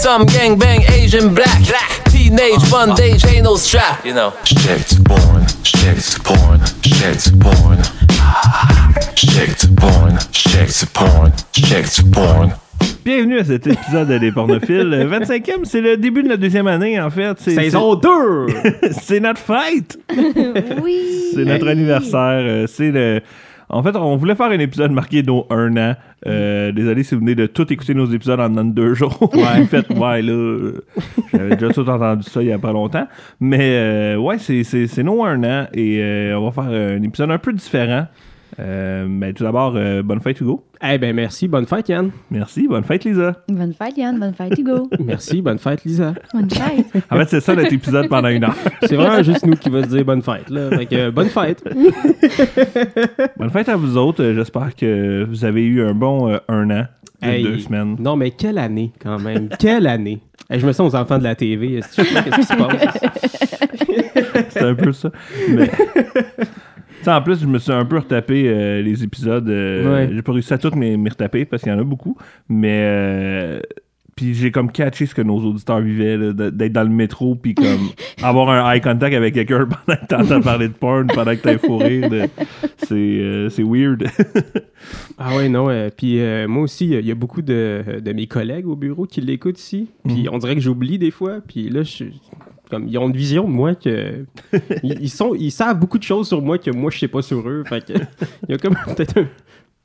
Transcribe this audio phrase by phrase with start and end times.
[0.00, 1.60] Some gang bang Asian black.
[2.10, 4.04] Teenage bondage ain't no strap.
[4.04, 4.32] You know.
[4.44, 7.78] Shit porn, shit porn, shit porn.
[9.16, 12.52] Shit porn, shit porn, shit porn.
[13.04, 14.88] Bienvenue à cet épisode des pornophiles.
[14.90, 17.36] Le 25e, c'est le début de la deuxième année, en fait.
[17.40, 18.46] C'est- Saison 2!
[18.48, 19.98] c'est- C'est notre fête!
[20.82, 21.32] Oui.
[21.34, 22.40] C'est notre anniversaire.
[22.42, 23.20] euh, C'est le.
[23.70, 25.94] En fait, on voulait faire un épisode marqué nos un an.
[26.26, 29.30] Euh, désolé si vous venez de tout écouter nos épisodes en de deux jours.
[29.34, 29.42] Ouais.
[29.66, 30.70] fait, ouais, là.
[31.32, 33.06] J'avais déjà tout entendu ça il y a pas longtemps.
[33.40, 35.66] Mais, euh, ouais, c'est- c'est c'est nos un an.
[35.74, 38.06] Et euh, on va faire un épisode un peu différent.
[38.60, 40.64] Euh, mais tout d'abord, euh, bonne fête, Hugo.
[40.82, 42.10] Eh ben merci, bonne fête Yann.
[42.30, 42.66] Merci.
[42.68, 43.42] Bonne fête, Lisa.
[43.48, 44.18] Bonne fête, Yann.
[44.18, 44.88] Bonne fête, Hugo.
[45.04, 46.14] Merci, bonne fête Lisa.
[46.32, 46.86] Bonne fête.
[47.10, 48.54] En fait, c'est ça notre épisode pendant une heure.
[48.82, 50.48] C'est vraiment juste nous qui va se dire bonne fête.
[50.50, 50.70] Là.
[50.70, 51.62] Fait que, euh, bonne fête.
[53.36, 54.22] Bonne fête à vous autres.
[54.22, 56.84] Euh, J'espère que vous avez eu un bon euh, un an,
[57.20, 57.96] Hey, deux semaines.
[57.98, 59.48] Non mais quelle année quand même.
[59.58, 60.20] quelle année.
[60.50, 61.80] Hey, je me sens aux enfants de la TV.
[61.94, 62.02] Qu'est-ce
[62.36, 62.98] qui se passe?
[64.50, 65.10] C'est un peu ça.
[65.50, 65.70] Mais.
[67.06, 69.48] En plus, je me suis un peu retapé euh, les épisodes.
[69.48, 70.10] euh, Ouais.
[70.14, 72.16] J'ai pas réussi à tous m'y m'y retaper parce qu'il y en a beaucoup.
[72.48, 72.80] Mais.
[72.82, 73.60] euh,
[74.16, 77.90] puis j'ai comme catché ce que nos auditeurs vivaient, d'être dans le métro, puis comme
[78.20, 81.56] avoir un eye contact avec quelqu'un pendant que t'entends parler de porn, pendant que t'as
[81.58, 82.10] fou rire.
[82.10, 82.24] de-
[82.78, 84.04] C'est c'est weird.
[85.18, 85.68] Ah ouais, non.
[85.96, 89.60] puis moi aussi, il y a beaucoup de, de mes collègues au bureau qui l'écoutent
[89.60, 89.88] ici.
[90.04, 90.28] Puis Mhm.
[90.32, 91.38] on dirait que j'oublie des fois.
[91.46, 92.20] Puis là, je suis-
[92.68, 94.24] comme, ils ont une vision de moi que.
[94.82, 97.22] ils, ils sont, ils savent beaucoup de choses sur moi que moi, je sais pas
[97.22, 97.64] sur eux.
[97.68, 97.92] Fait que,
[98.48, 99.26] il y a comme peut-être un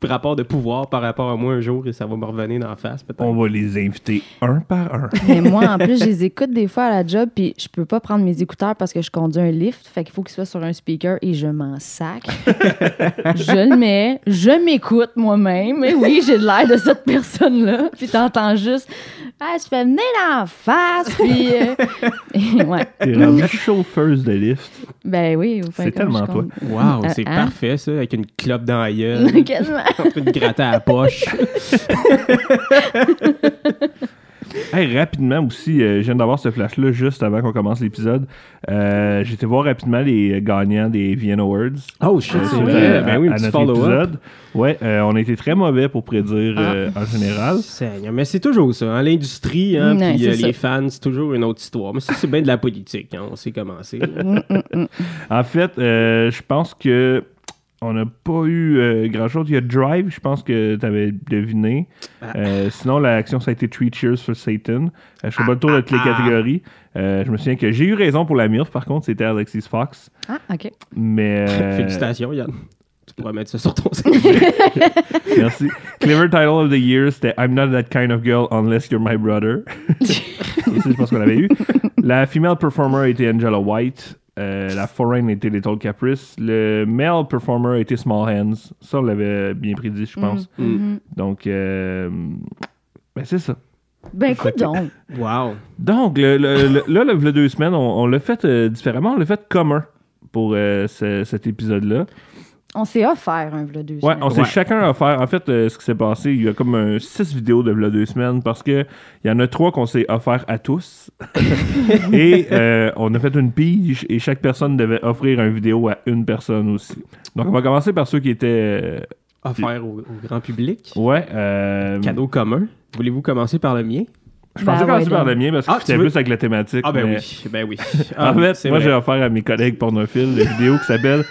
[0.07, 2.69] rapport de pouvoir par rapport à moi un jour et ça va me revenir dans
[2.69, 3.21] la face, peut-être.
[3.21, 5.09] On va les inviter un par un.
[5.27, 7.85] Mais moi, en plus, je les écoute des fois à la job, puis je peux
[7.85, 9.87] pas prendre mes écouteurs parce que je conduis un lift.
[9.87, 12.23] Fait qu'il faut qu'ils soient sur un speaker et je m'en sac.
[13.35, 15.83] je le mets, je m'écoute moi-même.
[15.83, 17.89] Et oui, j'ai l'air de cette personne-là.
[17.97, 18.87] Puis t'entends juste,
[19.39, 21.13] ah, je fais venir dans la face.
[21.15, 22.85] Puis, euh, ouais.
[22.99, 24.71] T'es chauffeuse de lift.
[25.03, 26.35] Ben oui, au fin C'est de tellement toi.
[26.35, 26.49] compte.
[26.61, 27.35] Wow, Euh, c'est hein?
[27.45, 29.77] parfait ça, avec une clope dans la gueule, Quasiment.
[29.99, 31.25] en train de gratter à la poche.
[34.71, 38.27] Hey, rapidement aussi, euh, je viens d'avoir ce flash-là juste avant qu'on commence l'épisode.
[38.69, 41.69] Euh, J'ai été voir rapidement les gagnants des VN Awards.
[42.05, 42.97] Oh shit, euh, c'est vrai.
[42.97, 43.79] à- ben oui, un à petit notre follow-up.
[44.09, 44.19] épisode.
[44.53, 47.57] Ouais, euh, on a été très mauvais pour prédire euh, en général.
[47.59, 48.85] Seigneur, mais c'est toujours ça.
[48.93, 51.91] hein, L'industrie, hein, Ouais, puis euh, les fans, c'est toujours une autre histoire.
[51.91, 53.15] Mais ça, c'est bien de la politique.
[53.15, 53.99] hein, on sait comment c'est.
[55.31, 57.23] En fait, euh, je pense que
[57.83, 59.47] on n'a pas eu euh, grand-chose.
[59.49, 61.87] Il y a Drive, je pense que tu avais deviné.
[62.21, 62.33] Ah.
[62.35, 64.71] Euh, sinon, l'action, ça a été Three Cheers for Satan.
[64.73, 64.87] Euh,
[65.23, 66.17] je ne ferai pas le tour de toutes les ah, ah.
[66.17, 66.63] catégories.
[66.95, 69.61] Euh, je me souviens que j'ai eu raison pour la MILF, par contre, c'était Alexis
[69.69, 70.09] Fox.
[70.27, 70.71] Ah, OK.
[70.95, 71.45] Mais.
[71.49, 72.51] euh, Félicitations, Yann.
[73.05, 73.89] Tu pourrais mettre ça sur ton.
[75.37, 75.67] Merci.
[75.99, 79.17] Clever title of the year, c'était I'm not that kind of girl unless you're my
[79.17, 79.65] brother.
[80.01, 81.49] Ça, je pense qu'on l'avait eu.
[82.01, 84.17] La female performer a été Angela White.
[84.39, 86.35] Euh, la foreign a été Little Caprice.
[86.39, 88.55] Le male performer été Small Hands.
[88.81, 90.49] Ça, on l'avait bien prédit, je pense.
[90.57, 90.99] Mhm.
[91.15, 92.09] Donc, euh,
[93.15, 93.55] ben c'est ça.
[94.13, 94.89] Ben, écoute donc.
[95.17, 95.53] wow.
[95.79, 99.11] Donc, le, le- le- là, le, le deux semaines, on, on l'a fait euh, différemment.
[99.13, 99.85] On l'a fait commun
[100.31, 102.05] pour euh, ce- cet épisode-là.
[102.75, 104.17] On s'est offert un v'là deux Ouais, semaines.
[104.23, 104.47] on s'est Ouais.
[104.47, 105.21] chacun offert.
[105.21, 107.71] En fait, euh, ce qui s'est passé, il y a comme un, six vidéos de
[107.71, 108.85] v'là deux semaines parce que
[109.23, 111.11] il y en a trois qu'on s'est offert à tous.
[112.11, 115.97] et euh, on a fait une pige et chaque personne devait offrir une vidéo à
[116.05, 116.95] une personne aussi.
[117.35, 118.47] Donc, on va commencer par ceux qui étaient.
[118.83, 118.99] euh,
[119.45, 120.93] Offert au, au grand public.
[120.95, 121.25] ouais.
[121.33, 122.63] euh, Cadeau commun.
[122.95, 124.03] Voulez-vous commencer par le mien?
[124.55, 125.33] Je pensais Ben commencer ouais, par donc.
[125.33, 126.81] le mien parce que Ah, c'était veux- plus avec la thématique.
[126.83, 127.77] Ah ben mais- oui, ben oui.
[128.17, 131.23] En Ah, fait, c'est moi, j'ai offert à mes collègues pornophiles une vidéo qui s'appelle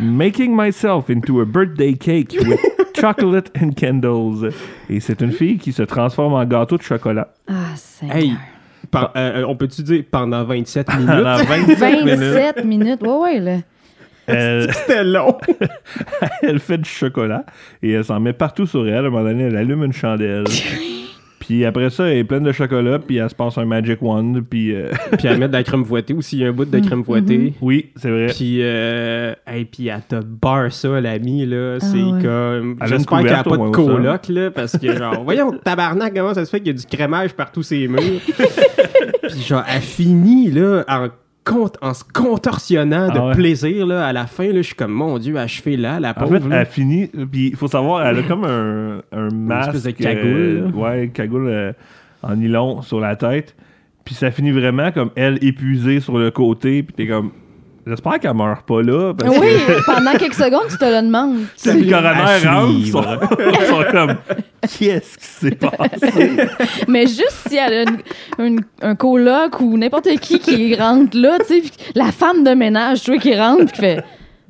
[0.00, 2.60] Making Myself into a Birthday Cake with
[3.00, 4.50] Chocolate and Candles.
[4.88, 7.32] Et c'est une fille qui se transforme en gâteau de chocolat.
[7.48, 8.06] Ah, c'est.
[8.06, 8.32] Hey,
[8.90, 11.06] par- euh, on peut-tu dire pendant 27 minutes?
[11.08, 13.02] Pendant 27 minutes, 27 minutes.
[13.02, 13.56] Ouais, ouais, là.
[14.26, 15.36] elle, C'était long?
[16.42, 17.44] elle fait du chocolat
[17.82, 18.94] et elle s'en met partout sur elle.
[18.94, 20.44] À un moment donné, elle allume une chandelle.
[21.50, 24.40] Puis après ça, elle est pleine de chocolat, puis elle se passe un Magic Wand,
[24.48, 24.72] puis...
[24.72, 24.88] euh,
[25.18, 26.36] Puis à mettre de la crème fouettée aussi.
[26.36, 27.54] Il y a un bout de crème fouettée.
[27.60, 28.28] oui, c'est vrai.
[28.28, 31.80] Puis, euh, hey, puis elle te barre ça, l'ami, là.
[31.80, 32.22] C'est ouais.
[32.22, 32.76] comme.
[32.80, 34.52] Elle J'espère qu'elle n'a pas de coloc, là.
[34.52, 37.64] Parce que, genre, voyons, tabarnak, comment ça se fait qu'il y a du crémage partout
[37.64, 38.00] ces murs?
[39.28, 41.08] puis, genre, elle finit, là, en,
[41.80, 43.34] en se contorsionnant de Ah ouais.
[43.34, 44.06] plaisir, là.
[44.06, 46.38] À la fin, là, je suis comme, mon Dieu, achevée là, la En pauvre.
[46.38, 46.60] fait, là.
[46.60, 47.06] elle finit.
[47.08, 49.74] Puis il faut savoir, elle a comme un, un masque.
[49.74, 51.72] espèce de cagoule, euh, ouais, cagoule euh,
[52.22, 53.54] en nylon sur la tête.
[54.04, 56.82] Puis ça finit vraiment comme elle épuisée sur le côté.
[56.82, 57.30] Puis t'es comme.
[57.86, 59.14] J'espère qu'elle meurt pas là.
[59.14, 61.44] Parce Oui, que pendant quelques secondes, tu te le demandes.
[61.56, 63.02] si le coroner rentre, ils sont,
[63.90, 64.16] comme
[64.78, 66.36] Qu'est-ce qui s'est passé?
[66.86, 68.02] Mais juste si elle a une-
[68.46, 73.00] une- un coloc ou n'importe qui qui rentre là, tu sais, la femme de ménage,
[73.02, 74.04] tu vois, qui rentre, puis qui fait.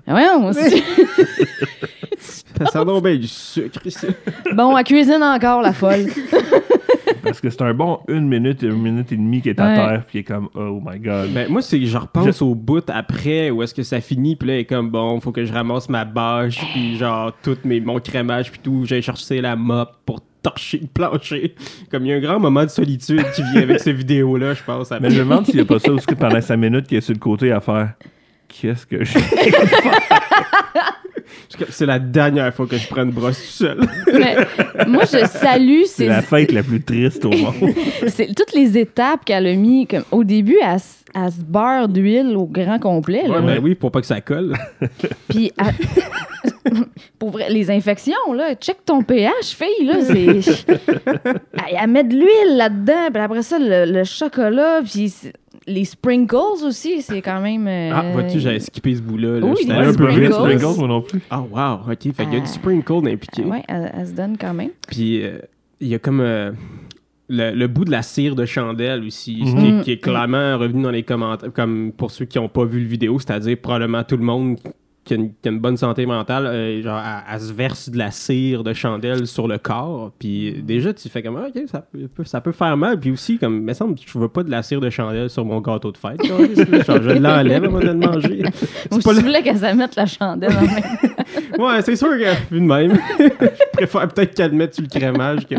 [0.08, 0.62] Ah Ouais, on Ça
[2.66, 4.08] sent donc bien du sucre ici.
[4.52, 6.06] bon, elle cuisine encore, la folle.
[7.30, 9.74] Parce que c'est un bon une minute, une minute et demie qui est à Ouais.
[9.74, 11.30] terre, puis il est comme Oh my god.
[11.32, 14.48] Ben, moi, c'est que je repense au bout après où est-ce que ça finit, puis
[14.48, 17.80] là, il est comme bon, faut que je ramasse ma bâche, puis genre, tout mes,
[17.80, 21.54] mon crémage, puis tout, j'ai cherché la mop pour torcher le plancher.
[21.90, 24.62] Comme il y a un grand moment de solitude qui vient avec ces vidéos-là, je
[24.64, 24.90] pense.
[25.00, 26.96] Mais je me demande s'il n'y a pas ça aussi que pendant sa minute qui
[26.96, 27.92] est sur le côté à faire
[28.48, 29.16] Qu'est-ce que je
[31.70, 33.80] C'est la dernière fois que je prends une brosse tout seul.
[34.12, 34.36] Mais
[34.86, 37.70] moi, je salue C'est ces, la fête la plus triste au monde.
[38.08, 39.86] c'est toutes les étapes qu'elle a mis.
[39.86, 40.78] Comme, au début, elle,
[41.14, 43.22] elle se beurre d'huile au grand complet.
[43.26, 43.40] là.
[43.40, 44.54] Ouais, ben oui, pour pas que ça colle.
[45.28, 46.82] Puis, elle-
[47.18, 50.64] pour vrai, les infections, là, check ton pH, fille, là, c'est...
[50.68, 51.40] elle,
[51.82, 55.32] elle met de l'huile là-dedans, puis après ça, le, le chocolat, puis c'est-
[55.72, 56.34] les sprinkles
[56.64, 57.66] aussi, c'est quand même...
[57.66, 59.40] euh, Ah, vois-tu, j'avais skippé ce bout-là.
[59.40, 59.46] là.
[59.46, 60.32] Oui, J'étais un peu vite.
[60.32, 60.58] sprinkles.
[60.60, 61.20] Sprinkles, moi non plus.
[61.30, 62.12] Ah, wow, ok.
[62.14, 63.44] Fait qu'il y a du sprinkle impliqué.
[63.44, 64.70] Ouais, elle, elle se donne quand même.
[64.88, 65.38] Puis euh,
[65.80, 66.52] il y a comme euh,
[67.28, 69.58] le, le bout de la cire de chandelle aussi, ce Mhm.
[69.60, 72.64] qui, est, qui est clairement revenu dans les commentaires, comme pour ceux qui n'ont pas
[72.64, 74.56] vu le vidéo, c'est-à-dire probablement tout le monde
[75.10, 77.88] qui a une, qui a une bonne santé mentale, euh, genre, elle, elle se verse
[77.90, 80.12] de la cire de chandelle sur le corps.
[80.20, 81.80] Puis déjà, tu fais comme, Ah, ok, ça
[82.14, 83.00] peut, ça peut faire mal.
[83.00, 85.60] Puis aussi, comme, me semble je veux pas de la cire de chandelle sur mon
[85.60, 86.24] gâteau de fête.
[86.24, 86.38] Genre,
[87.02, 88.42] je l'enlève avant de le manger.
[88.90, 91.58] Moi, pas je le- voulais qu'elle mette la chandelle en même.
[91.58, 93.26] Ouais, c'est sûr que, vu de même, je
[93.72, 95.56] préfère peut-être qu'elle le mette sur le crémage que.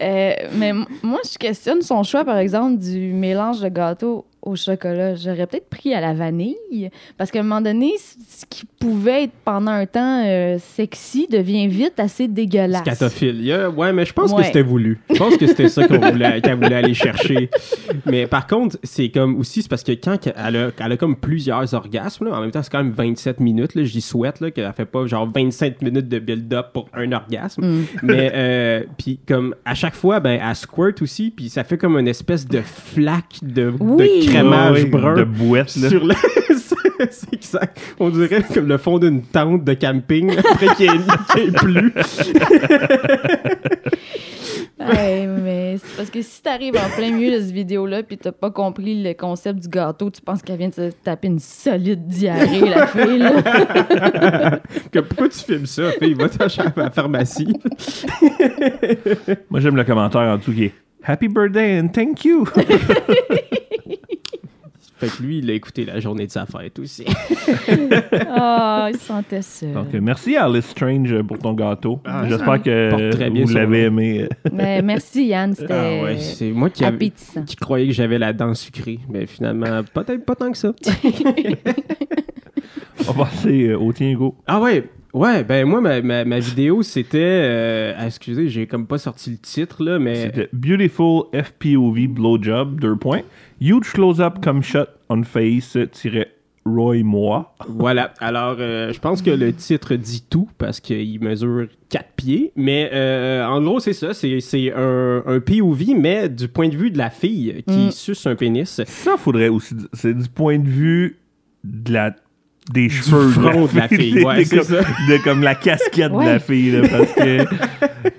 [0.00, 0.72] Euh, mais
[1.02, 5.14] moi, je questionne son choix, par exemple, du mélange de gâteau au chocolat.
[5.14, 9.32] J'aurais peut-être pris à la vanille, parce qu'à un moment donné, ce qui pouvait être
[9.44, 12.82] pendant un temps euh, sexy devient vite assez dégueulasse.
[12.82, 13.68] Scatophile.
[13.76, 15.00] Ouais, mais je pense que c'était voulu.
[15.10, 17.50] Je pense que c'était ça qu'on voulait, qu'elle voulait aller chercher.
[18.06, 21.16] Mais par contre, c'est comme aussi, c'est parce que quand elle a, elle a comme
[21.16, 24.40] plusieurs orgasmes, là, en même temps, c'est quand même 27 minutes, là, je dis souhaite,
[24.40, 27.64] là, qu'elle fait pas genre 25 minutes de build-up pour un orgasme.
[27.64, 27.84] Mm.
[28.02, 31.98] Mais, euh, puis comme à chaque fois, ben, elle squirt aussi, puis ça fait comme
[31.98, 34.26] une espèce de flaque de, Oui.
[34.26, 35.88] de Brun De bouette, là.
[35.88, 36.14] sur le.
[36.48, 36.74] c'est-
[37.12, 37.78] c'est exact.
[38.00, 40.98] On dirait comme le fond d'une tente de camping après qu'il ait,
[41.32, 41.92] qu'il y ait plu.
[44.80, 48.30] Ouais, mais c'est parce que si t'arrives en plein milieu de cette vidéo-là puis t'as
[48.30, 52.06] pas compris le concept du gâteau, tu penses qu'elle vient de se taper une solide
[52.06, 54.60] diarrhée, la fille, là.
[54.92, 56.14] Que pourquoi tu filmes ça, fille?
[56.14, 57.52] Va t'acheter à la pharmacie.
[59.50, 60.72] Moi, j'aime le commentaire en dessous qui est
[61.04, 62.46] Happy birthday and thank you.
[64.98, 67.04] Fait que lui, il a écouté la journée de sa fête aussi.
[68.30, 69.72] Ah, il se sentait seul.
[69.72, 72.00] Donc, euh, merci Alice Strange pour ton gâteau.
[72.04, 74.28] Ah, J'espère ça que porte très bien vous son l'avez aimé.
[74.52, 77.42] Mais merci, Yann, c'était Ah ouais, c'est moi qui, appétissant.
[77.44, 78.98] qui croyais que j'avais la dent sucrée.
[79.08, 80.72] Mais finalement, peut-être pas tant que ça.
[83.08, 84.34] On va passer euh, au tien, go.
[84.46, 84.84] Ah ouais,
[85.14, 87.18] ouais, ben moi, ma, ma, ma vidéo, c'était...
[87.20, 90.16] euh, ah, excusez, j'ai comme pas sorti le titre, là, mais...
[90.16, 93.22] C'était Beautiful FPOV Blowjob, deux points.
[93.60, 96.28] Huge close-up comme shot on face, tiré
[96.64, 97.54] Roy Moi.
[97.66, 98.12] Voilà.
[98.20, 102.52] Alors, euh, je pense que le titre dit tout parce qu'il mesure 4 pieds.
[102.56, 104.12] Mais euh, en gros, c'est ça.
[104.12, 107.90] C'est c'est un, un POV, mais du point de vue de la fille qui Mm.
[107.90, 108.82] suce un pénis.
[108.86, 109.74] Ça, faudrait aussi.
[109.94, 111.18] C'est du point de vue
[111.64, 112.14] de la
[112.72, 114.80] des Du cheveux front de la fille, ouais, de, comme, ça.
[114.80, 117.44] de comme la casquette de la fille là, parce que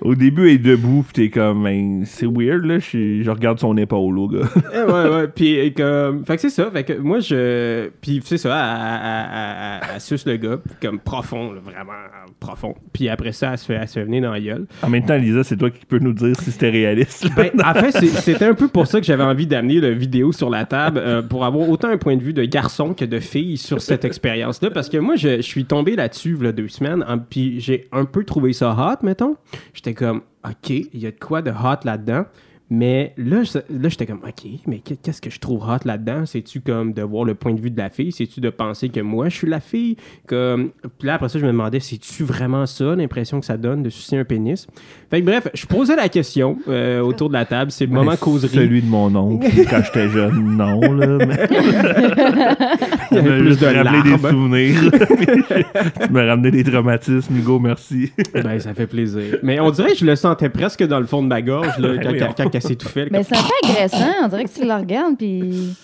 [0.00, 3.58] au début elle est debout pis t'es comme ben, c'est weird là je, je regarde
[3.60, 5.28] son épaule au gars Eh ouais, ouais.
[5.28, 6.24] Puis, comme.
[6.24, 6.70] Fait que c'est ça.
[6.70, 7.88] Fait que moi, je.
[8.00, 9.80] Puis, c'est ça.
[9.82, 11.92] Elle, elle- suce le gars, comme profond, là, vraiment
[12.38, 12.74] profond.
[12.92, 14.66] Puis après ça, elle se fait, elle se fait venir dans la gueule.
[14.82, 17.30] en même temps Lisa c'est toi qui peux nous dire si c'était réaliste là.
[17.36, 20.32] Ben, en fait, c'est- c'était un peu pour ça que j'avais envie d'amener la vidéo
[20.32, 23.18] sur la table, euh, pour avoir autant un point de vue de garçon que de
[23.20, 24.04] fille sur cette
[24.40, 24.70] expérience-là.
[24.70, 28.04] Parce que moi, je, je suis tombé là-dessus, a deux semaines, en- puis j'ai un
[28.04, 29.36] peu trouvé ça hot, mettons.
[29.74, 32.24] J'étais comme, OK, il y a de quoi de hot là-dedans.
[32.72, 36.24] Mais là, je- là j'étais comme, OK, mais qu'est- qu'est-ce que je trouve hot là-dedans?
[36.24, 38.12] C'est-tu comme de voir le point de vue de la fille?
[38.12, 39.96] C'est-tu de penser que moi, je suis la fille?
[40.28, 40.70] Comme...
[41.00, 43.90] Puis là, après ça, je me demandais, c'est-tu vraiment ça, l'impression que ça donne de
[43.90, 44.68] sucer un pénis?
[45.10, 47.72] Fait que bref, je posais la question euh, autour de la table.
[47.72, 48.54] C'est le moment Ben, causerie.
[48.54, 51.48] celui de mon oncle quand j'étais jeune non là mais
[53.20, 54.90] Il y avait plus de des souvenirs
[56.06, 59.38] tu m'as ramené des traumatismes Hugo merci Ben, ça fait plaisir.
[59.42, 61.96] Mais on dirait que je le sentais presque dans le fond de ma gorge là,
[62.02, 63.08] quand, oui, quand, on- quand elle s'étouffait.
[63.10, 64.12] Mais c'est un peu agressant.
[64.24, 65.74] On dirait que tu le regardes, puis.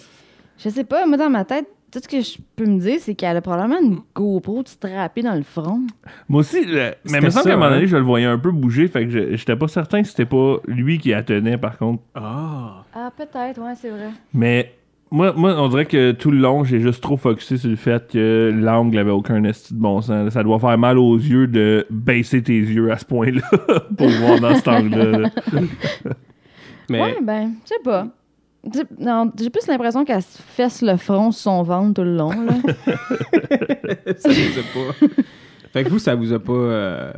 [0.58, 3.14] Je sais pas, moi, dans ma tête, tout ce que je peux me dire, c'est
[3.14, 5.82] qu'elle a probablement une GoPro strappée dans le front.
[6.28, 7.74] Moi aussi, le- mais il me semble qu'à un moment hein?
[7.74, 10.24] donné, je le voyais un peu bouger, fait que je- j'étais pas certain que c'était
[10.24, 12.02] pas lui qui la tenait, par contre.
[12.14, 12.84] Ah.
[12.94, 14.08] Ah, peut-être, ouais, c'est vrai.
[14.32, 14.72] Mais
[15.16, 18.06] moi, moi, on dirait que tout le long, j'ai juste trop focusé sur le fait
[18.12, 20.30] que l'angle avait aucun esti de bon sens.
[20.32, 23.40] Ça doit faire mal aux yeux de baisser tes yeux à ce point-là
[23.96, 25.18] pour voir dans cet angle-là.
[25.18, 25.30] là.
[26.90, 28.06] Mais Ouais, ben, je sais pas.
[28.98, 32.30] Non, J'ai plus l'impression qu'elle se fesse le front sur son ventre tout le long.
[32.30, 32.52] Là.
[34.18, 35.06] ça vous a pas.
[35.72, 36.52] fait que vous, ça vous a pas.
[36.52, 37.12] euh,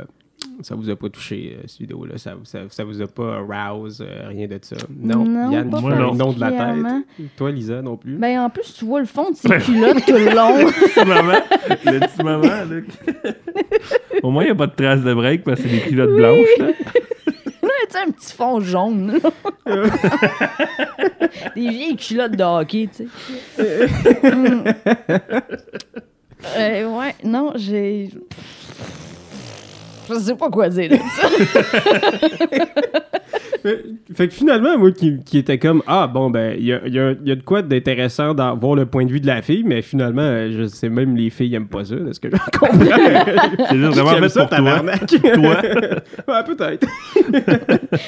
[0.61, 2.17] Ça vous a pas touché, euh, cette vidéo-là?
[2.17, 4.75] Ça, ça, ça vous a pas arouse, euh, rien de ça?
[4.89, 5.89] Non, Non, Yann, pas non.
[6.11, 7.29] le nom de la tête.
[7.37, 8.15] Toi, Lisa, non plus?
[8.17, 10.57] Ben, en plus, tu vois le fond de ses culottes tout le long.
[10.57, 11.39] Le petit moment,
[11.85, 13.33] le petit moment, là.
[14.23, 16.15] Au moins, il n'y a pas de traces de break parce que c'est des culottes
[16.15, 16.57] blanches.
[16.59, 16.67] là.
[17.61, 19.19] Là, tu sais, un petit fond jaune.
[19.65, 19.83] là.
[21.55, 23.07] Des vieilles culottes de hockey, tu
[23.55, 23.87] sais.
[24.31, 24.63] Hum.
[26.57, 28.09] Euh, ouais, non, j'ai.
[30.09, 31.29] Je sais pas quoi dire de ça.
[33.61, 33.83] Fait
[34.15, 36.93] fait que finalement, moi qui, qui était comme Ah, bon, ben, il y a, il
[36.93, 39.27] y a- il y a de quoi d'intéressant dans voir le point de vue de
[39.27, 42.21] la fille, mais finalement, euh, je sais même les filles aiment pas ça, de ce
[42.21, 42.79] que je comprends.
[43.69, 44.79] C'est juste vraiment J'aime fait ça, pour toi.
[45.33, 45.61] Toi.
[46.27, 46.87] ouais, peut-être.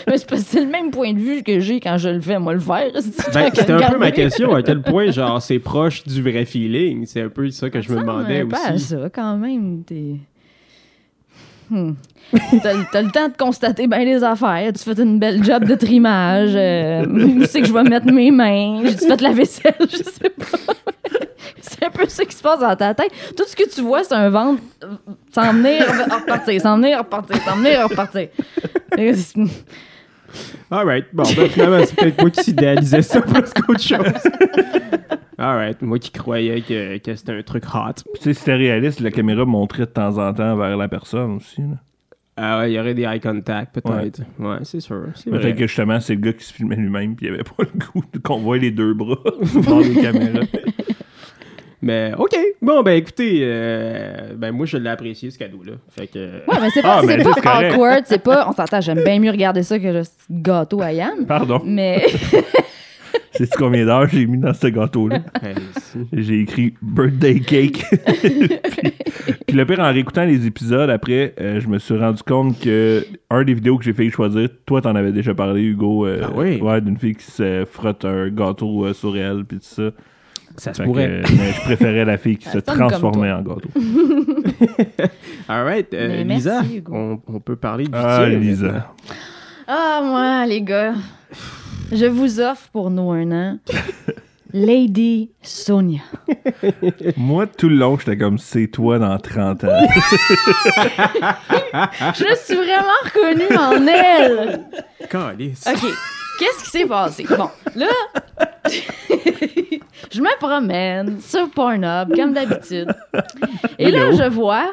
[0.08, 2.22] Mais c'est parce que c'est le même point de vue que j'ai quand je le
[2.22, 2.90] fais, moi, le faire.
[3.34, 7.06] Ben, c'était un peu ma question, à quel point, genre, c'est proche du vrai feeling?
[7.06, 8.86] C'est un peu ça que je me demandais pas à aussi.
[8.86, 9.84] ça, quand même.
[9.86, 10.16] T'es.
[11.72, 11.94] Hmm.
[12.62, 14.74] T'as le temps de constater bien les affaires.
[14.74, 16.52] Tu fais une belle job de trimage.
[16.54, 18.82] Euh, où c'est que je vais mettre mes mains?
[18.84, 19.74] J'ai-tu fait la vaisselle?
[19.80, 20.74] Je sais pas.
[21.62, 23.12] C'est un peu ça qui se passe dans ta tête.
[23.38, 24.88] Tout ce que tu vois, c'est un ventre euh,
[25.34, 28.28] s'en venir, repartir, s'en venir, repartir, s'en venir, repartir.
[30.72, 34.00] C'est- Alright, bon, ben, finalement, c'est peut-être moi qui s'idéalisais ça plus qu'autre chose.
[35.38, 37.94] Alright, moi qui croyais que, que c'était un truc hot.
[37.96, 40.88] Puis, tu sais, si c'était réaliste, la caméra montrait de temps en temps vers la
[40.88, 41.62] personne aussi.
[41.62, 41.78] là.
[42.38, 44.22] Ah ouais, il y aurait des eye contact, peut-être.
[44.40, 45.08] Ouais, c'est sûr.
[45.16, 45.40] C'est vrai.
[45.40, 47.80] Peut-être que justement, c'est le gars qui se filmait lui-même, puis il avait pas le
[47.80, 49.18] goût de- qu'on voit les deux bras
[49.68, 50.46] dans les caméras.
[51.82, 52.36] Mais OK.
[52.62, 55.74] Bon, ben écoutez, euh, ben moi, je l'ai apprécié, ce cadeau-là.
[55.90, 56.20] Fait que...
[56.48, 58.48] Ouais, mais c'est pas, Ah, c'est mais pas c'est awkward, c'est pas.
[58.48, 61.26] On s'entend, j'aime bien mieux regarder ça que le gâteau à Yann.
[61.26, 61.60] Pardon.
[61.66, 62.06] Mais.
[63.34, 65.20] Sais-tu combien d'heures j'ai mis dans ce gâteau-là?
[65.80, 66.00] Si.
[66.14, 67.84] J'ai écrit birthday cake.
[68.22, 68.48] puis,
[69.48, 73.04] puis le pire, en réécoutant les épisodes, après, euh, je me suis rendu compte que
[73.30, 76.06] un des vidéos que j'ai failli choisir, toi, t'en avais déjà parlé, Hugo.
[76.06, 76.62] euh, Ah oui?
[76.62, 79.90] Ouais, d'une fille qui se frotte un gâteau euh, sur elle, puis tout ça.
[80.58, 81.08] Ça se que, pourrait.
[81.10, 83.70] euh, mais je préférais la fille qui se transformait en gâteau.
[85.48, 86.94] Alright, euh, Mais merci, Lisa, Hugo.
[86.94, 88.94] on, on peut parler du Ah, tir, Lisa.
[89.68, 90.94] Ah, moi, les gars,
[91.92, 93.58] je vous offre pour nous un an
[94.54, 96.02] Lady Sonia.
[97.16, 99.68] Moi, tout le long, j'étais comme c'est toi dans 30 ans.
[102.14, 104.60] Je me suis vraiment reconnue en elle.
[105.10, 105.64] Calice.
[105.68, 105.90] OK.
[106.42, 107.24] Qu'est-ce qui s'est passé?
[107.38, 107.86] Bon, là,
[110.12, 112.92] je me promène sur Pornhub, comme d'habitude.
[113.78, 114.72] Et là, je vois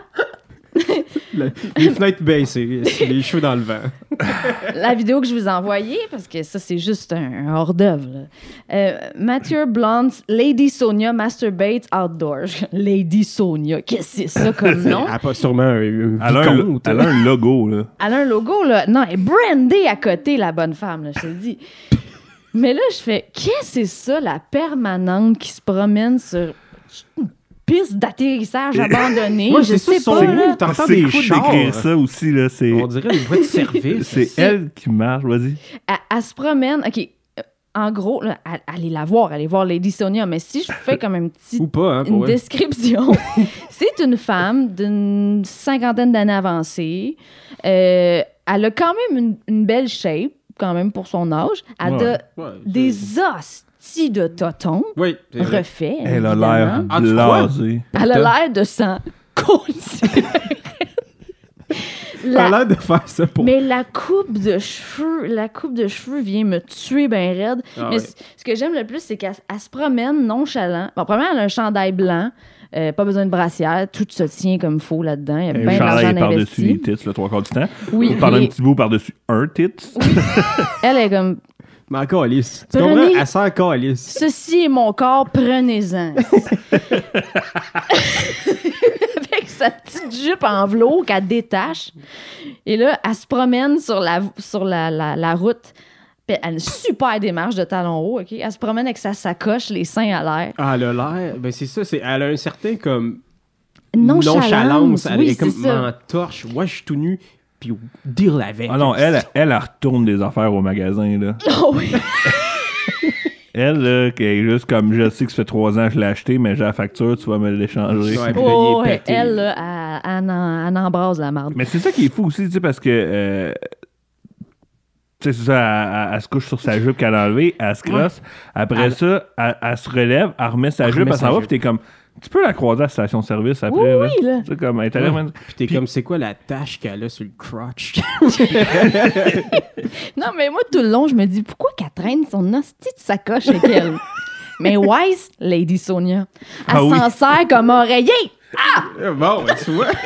[1.35, 3.81] Le- les fenêtres baissées, les cheveux dans le vent.
[4.75, 8.27] la vidéo que je vous ai envoyée, parce que ça, c'est juste un, un hors-d'œuvre.
[8.73, 12.49] Euh, Mathieu Blunt's Lady Sonia Masturbates Outdoors.
[12.73, 15.05] Lady Sonia, qu'est-ce que c'est ça comme nom?
[15.07, 16.89] Elle a pas sûrement un, un Elle a, un, vicomte.
[16.89, 17.85] elle a un logo, là.
[18.05, 18.87] Elle a un logo, là.
[18.87, 21.59] Non, elle est brandée à côté, la bonne femme, là, je te le dis.
[22.55, 26.53] Mais là, je fais, qu'est-ce que c'est ça, la permanente qui se promène sur
[27.19, 27.29] une
[27.69, 29.51] piste d'atterrissage abandonnée?
[29.51, 30.35] Moi, je sais son pas, nom.
[30.35, 30.57] là.
[30.57, 31.51] T'entends C'est des chars.
[31.51, 32.49] d'écrire ça aussi, là.
[32.49, 34.07] C'est, On dirait une voie de service.
[34.09, 35.55] c'est elle qui marche, vas-y.
[35.87, 37.43] Elle, elle se promène, OK, euh,
[37.75, 40.97] en gros, là, elle- allez la voir, allez voir Lady Sonia, mais si je fais
[40.99, 43.13] comme un petit Ou pas, hein, une description.
[43.71, 47.17] c'est une femme d'une cinquantaine d'années avancée.
[47.65, 51.63] Euh, elle a quand même une, une belle shape, quand même pour son âge.
[51.79, 52.07] Elle Ouais.
[52.07, 55.59] a Ouais, des c'est- hosties de totons Oui, c'est vrai.
[55.59, 55.97] refaits.
[56.05, 56.55] Elle a évidemment.
[56.57, 57.43] l'air Ah, tu crois?
[57.43, 57.83] blasée.
[57.95, 58.99] Elle a l'air de s'en
[62.25, 63.45] a La- l'air de faire ça pour...
[63.45, 67.63] mais la coupe de cheveux, la coupe de cheveux vient me tuer bien raide.
[67.77, 67.99] Ah Mais ouais.
[68.01, 70.91] c- ce que j'aime le plus, c'est qu'elle elle se promène nonchalant.
[70.97, 72.31] Bon, premièrement, elle a un chandail blanc,
[72.77, 75.39] euh, pas besoin de brassière, tout se tient comme faux là-dedans.
[75.39, 76.81] Il y a Un bien l'argent par-dessus les investi.
[76.97, 77.69] tits, le trois quarts du temps.
[77.93, 79.69] Oui, On parle un et petit bout par-dessus un tit.
[80.83, 81.39] elle est comme
[81.91, 82.67] Mais encore Alice.
[82.71, 83.09] Tu comprends?
[83.19, 84.17] Elle sent encore Alice.
[84.19, 86.15] Ceci est mon corps, prenez-en.
[89.33, 91.91] Avec sa petite jupe en velours qu'elle détache.
[92.67, 95.73] Et là, elle se promène sur la, sur la, la, la route
[96.27, 98.33] Puis elle a une super démarche de talons hauts, OK?
[98.33, 100.53] Elle se promène avec sa sacoche, les seins à l'air.
[100.59, 101.37] Ah, elle a l'air.
[101.39, 101.85] Ben, c'est ça.
[101.85, 103.21] c'est- Elle a un certain comme.
[103.97, 105.07] Nonchalance.
[105.07, 105.83] Elle oui, est comme c'est ça.
[105.89, 106.45] en torche.
[106.55, 107.19] Ouais, je suis tout nu.
[107.61, 107.73] Puis
[108.05, 108.71] deal avec.
[108.73, 111.37] Ah non, elle, elle, elle retourne des affaires au magasin, là.
[111.61, 111.93] Oh oui.
[113.55, 115.99] Elle, là, qui est juste comme, je sais que ça fait trois ans que je
[115.99, 118.17] l'ai acheté, mais j'ai la facture, tu vas me l'échanger.
[118.17, 119.03] Ouais, Oh, ouais.
[119.09, 120.25] Elle, là, elle,
[120.69, 121.55] elle embrase la marde.
[121.57, 122.89] Mais c'est ça qui est fou aussi, tu sais, parce que.
[122.89, 123.53] euh,
[125.21, 127.57] tu sais, c'est ça, elle, elle- elle se couche sur sa jupe qu'elle a enlevée,
[127.59, 128.23] elle se crosse.
[128.55, 131.33] Après Elle- ça, elle, elle se relève, elle remet sa Elle jupe, remet elle s'en
[131.33, 131.81] va, puis t'es comme.
[132.23, 133.81] Tu peux la croiser à la station-service après.
[133.81, 133.99] Oui, là.
[134.19, 134.41] oui, là.
[134.45, 135.11] Tu sais, comme, elle est allée-
[135.47, 137.95] Puis t'es Puis- comme, c'est quoi la tâche qu'elle a sur le crotch?
[140.17, 143.01] Non, mais moi, tout le long, je me dis, pourquoi qu'elle traîne son hostie de
[143.01, 143.95] sacoche avec elle?
[144.61, 146.99] mais Wise, Lady Sonia, elle Ah oui.
[146.99, 148.11] s'en sert comme oreiller.
[149.17, 149.87] bon, ben, tu vois.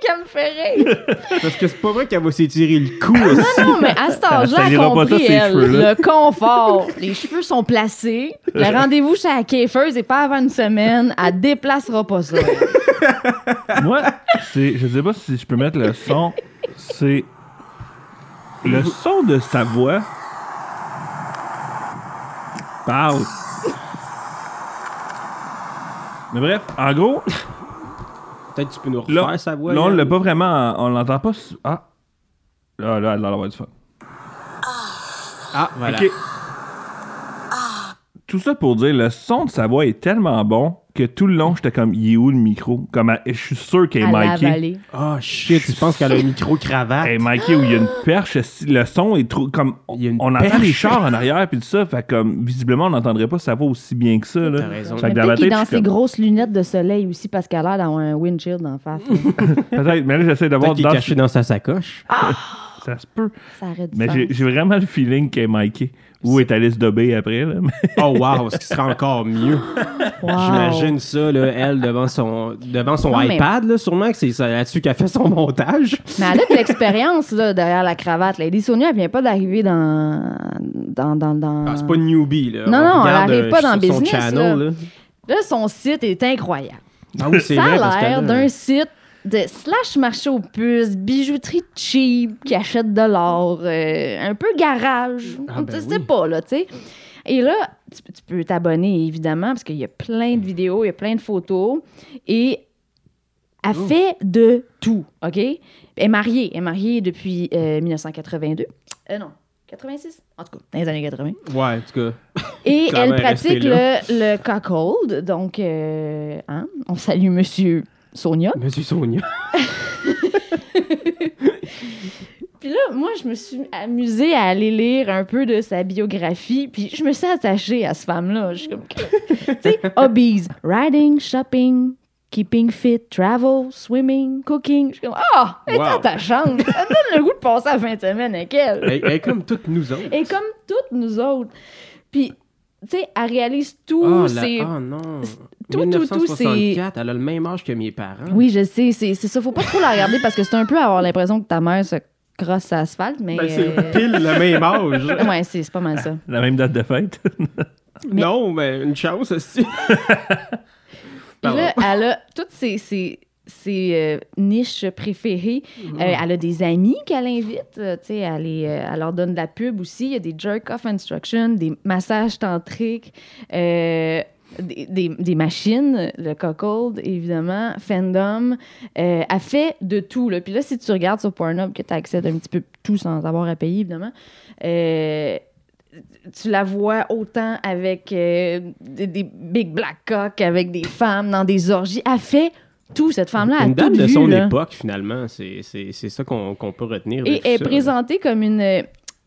[0.00, 0.96] Qu'elle me fait rire.
[1.42, 3.60] Parce que c'est pas vrai qu'elle va s'étirer le cou aussi.
[3.60, 6.86] Non, mais à cet âge-là, Ça elle a pas compris, ça, ses elle, le confort.
[6.98, 8.34] Les cheveux sont placés.
[8.54, 11.14] Le rendez-vous chez la coiffeuse n'est pas avant une semaine.
[11.22, 12.38] Elle déplacera pas ça.
[13.82, 14.00] Moi,
[14.52, 14.78] c'est.
[14.78, 16.32] Je sais pas si je peux mettre le son.
[16.76, 17.24] C'est.
[18.64, 20.00] Le son de sa voix.
[22.86, 23.20] Parle.
[26.32, 27.22] Mais bref, en gros,
[28.64, 29.72] Peut-être tu peux nous refaire là, sa voix.
[29.74, 30.74] là, on l'a pas vraiment.
[30.78, 31.32] On l'entend pas.
[31.32, 31.88] su- Ah.
[32.78, 33.66] Là, là, elle a l'air d'avoir du fun.
[35.54, 35.98] Ah, voilà.
[35.98, 36.10] Ok.
[38.26, 41.34] Tout ça pour dire, le son de sa voix est tellement bon que tout le
[41.34, 42.86] long, j'étais comme, il est où le micro?
[42.92, 44.46] Comme, je suis sûr qu'elle est Elle l'a micée.
[44.46, 44.76] avalé.
[44.92, 47.06] Oh shit, tu penses qu'elle a un micro-cravate?
[47.08, 48.38] Elle est micée où il y a une perche.
[48.40, 49.48] si Le son est trop.
[49.48, 51.86] Comme, Il y a une on entend les chars en arrière puis tout ça.
[51.86, 54.40] Fait comme, visiblement, on n'entendrait pas sa voix aussi bien que ça.
[54.40, 54.60] Là.
[54.60, 54.96] T'as raison.
[54.96, 57.06] Fait que Mais dans Peut-être qu'il est tête, dans ses comme, grosses lunettes de soleil
[57.06, 59.02] aussi parce qu'elle a l'air d'avoir un windshield en face.
[59.70, 62.04] Peut-être, mais là, j'essaie de Peut-être dans caché dans sa sacoche.
[62.84, 63.30] Ça se peut.
[63.58, 65.92] Ça arrête Mais j'ai vraiment le feeling qu'elle est micée.
[66.22, 67.54] Où est Alice Dobé après, là?
[67.98, 69.58] Oh wow, ce qui serait encore mieux.
[70.22, 74.38] J'imagine ça, là, elle, devant son, devant son Non, mais- iPad, là, sûrement que c'est
[74.38, 75.96] là-dessus qu'elle fait son montage.
[76.18, 78.36] Mais elle a de l'expérience là, derrière la cravate.
[78.38, 80.34] Lady Sonia, elle vient pas d'arriver dans.
[80.60, 81.64] dans, dans, dans...
[81.66, 82.66] Ah, c'est pas une newbie, là.
[82.66, 84.64] Non, On non, elle regarde, arrive euh, pas dans le business, channel, là.
[84.66, 84.70] là.
[85.28, 86.80] Là, son site est incroyable.
[87.20, 88.88] Ah oui, c'est Ça vrai, a parce l'air d'un site
[89.24, 95.38] de slash marché aux puces, bijouterie cheap qui achète de l'or, euh, un peu garage.
[95.48, 96.04] Ah, ben tu sais oui.
[96.06, 96.66] pas, là, tu sais.
[97.26, 97.54] Et là,
[97.94, 100.94] tu, tu peux t'abonner, évidemment, parce qu'il y a plein de vidéos, il y a
[100.94, 101.80] plein de photos.
[102.26, 102.60] Et
[103.62, 103.86] elle Oh.
[103.86, 105.36] fait de tout, OK?
[105.36, 105.58] Elle
[105.96, 106.50] est mariée.
[106.52, 108.64] Elle est mariée depuis euh, 1982.
[109.10, 109.32] Euh, non,
[109.66, 110.22] 86?
[110.38, 111.32] En tout cas, dans les années 80.
[111.54, 112.42] Ouais, en tout cas.
[112.64, 115.22] Et elle pratique le, le cockhold.
[115.26, 118.52] Donc, euh, hein, on salue Monsieur Sonia.
[118.56, 119.20] Monsieur Sonia.
[122.60, 126.68] Puis là, moi, je me suis amusée à aller lire un peu de sa biographie.
[126.68, 128.52] Puis je me suis attachée à cette femme-là.
[128.52, 128.84] Je suis comme...
[128.86, 130.42] tu sais, hobbies.
[130.62, 131.94] Riding, shopping,
[132.30, 134.88] keeping fit, travel, swimming, cooking.
[134.90, 135.84] Je suis comme, ah, elle est Wow.
[135.84, 136.60] attachante.
[136.60, 138.80] Ça me donne le goût de passer la fin de semaine avec elle.
[138.82, 140.12] Elle, elle est comme toutes nous autres.
[140.12, 141.50] Et comme toutes nous autres.
[142.10, 142.34] Puis,
[142.88, 144.02] tu sais, elle réalise tout.
[144.04, 144.60] Ah, la- c'est...
[144.60, 144.98] ah non.
[145.70, 148.24] tout, tout, tout, c'est- 1964, elle a le même âge que mes parents.
[148.32, 149.40] Oui, je sais, c'est c'est ça.
[149.42, 151.84] Faut pas trop la regarder parce que c'est un peu avoir l'impression que ta mère
[151.84, 151.96] se
[152.38, 153.36] crosse à l'asphalte, mais.
[153.36, 155.26] Ben, c'est euh, pile le même âge.
[155.28, 156.16] Ouais, c'est c'est pas mal ça.
[156.26, 157.20] La même date de fête.
[158.10, 159.62] Mais- Non, mais une chance aussi.
[161.42, 163.18] Puis là, elle a toutes ses, ses,
[163.50, 165.62] ses, euh, niches préférées.
[165.84, 167.76] Euh, elle a des amis qu'elle invite.
[167.78, 170.06] euh, elle, les, euh, elle leur donne de la pub aussi.
[170.06, 173.12] Il y a des jerk-off instructions, des massages tantriques,
[173.52, 174.24] des,
[174.88, 178.56] des- des machines, le cuckold, évidemment, fandom.
[178.94, 180.28] Elle fait de tout.
[180.30, 180.40] Là.
[180.40, 183.24] Puis là, si tu regardes sur Pornhub, que tu accèdes un petit peu tout sans
[183.26, 184.12] avoir à payer, évidemment,
[186.42, 191.70] tu la vois autant avec des, des big black cock, avec des femmes dans des
[191.70, 192.02] orgies.
[192.10, 192.52] Elle fait
[192.94, 193.58] tout, cette femme-là.
[193.60, 194.46] Elle Une a dame de vu, son là.
[194.46, 195.28] époque, finalement.
[195.28, 197.24] C'est c'est- c'est ça qu'on qu'on peut retenir.
[197.26, 198.82] Et est ça, présentée comme une euh,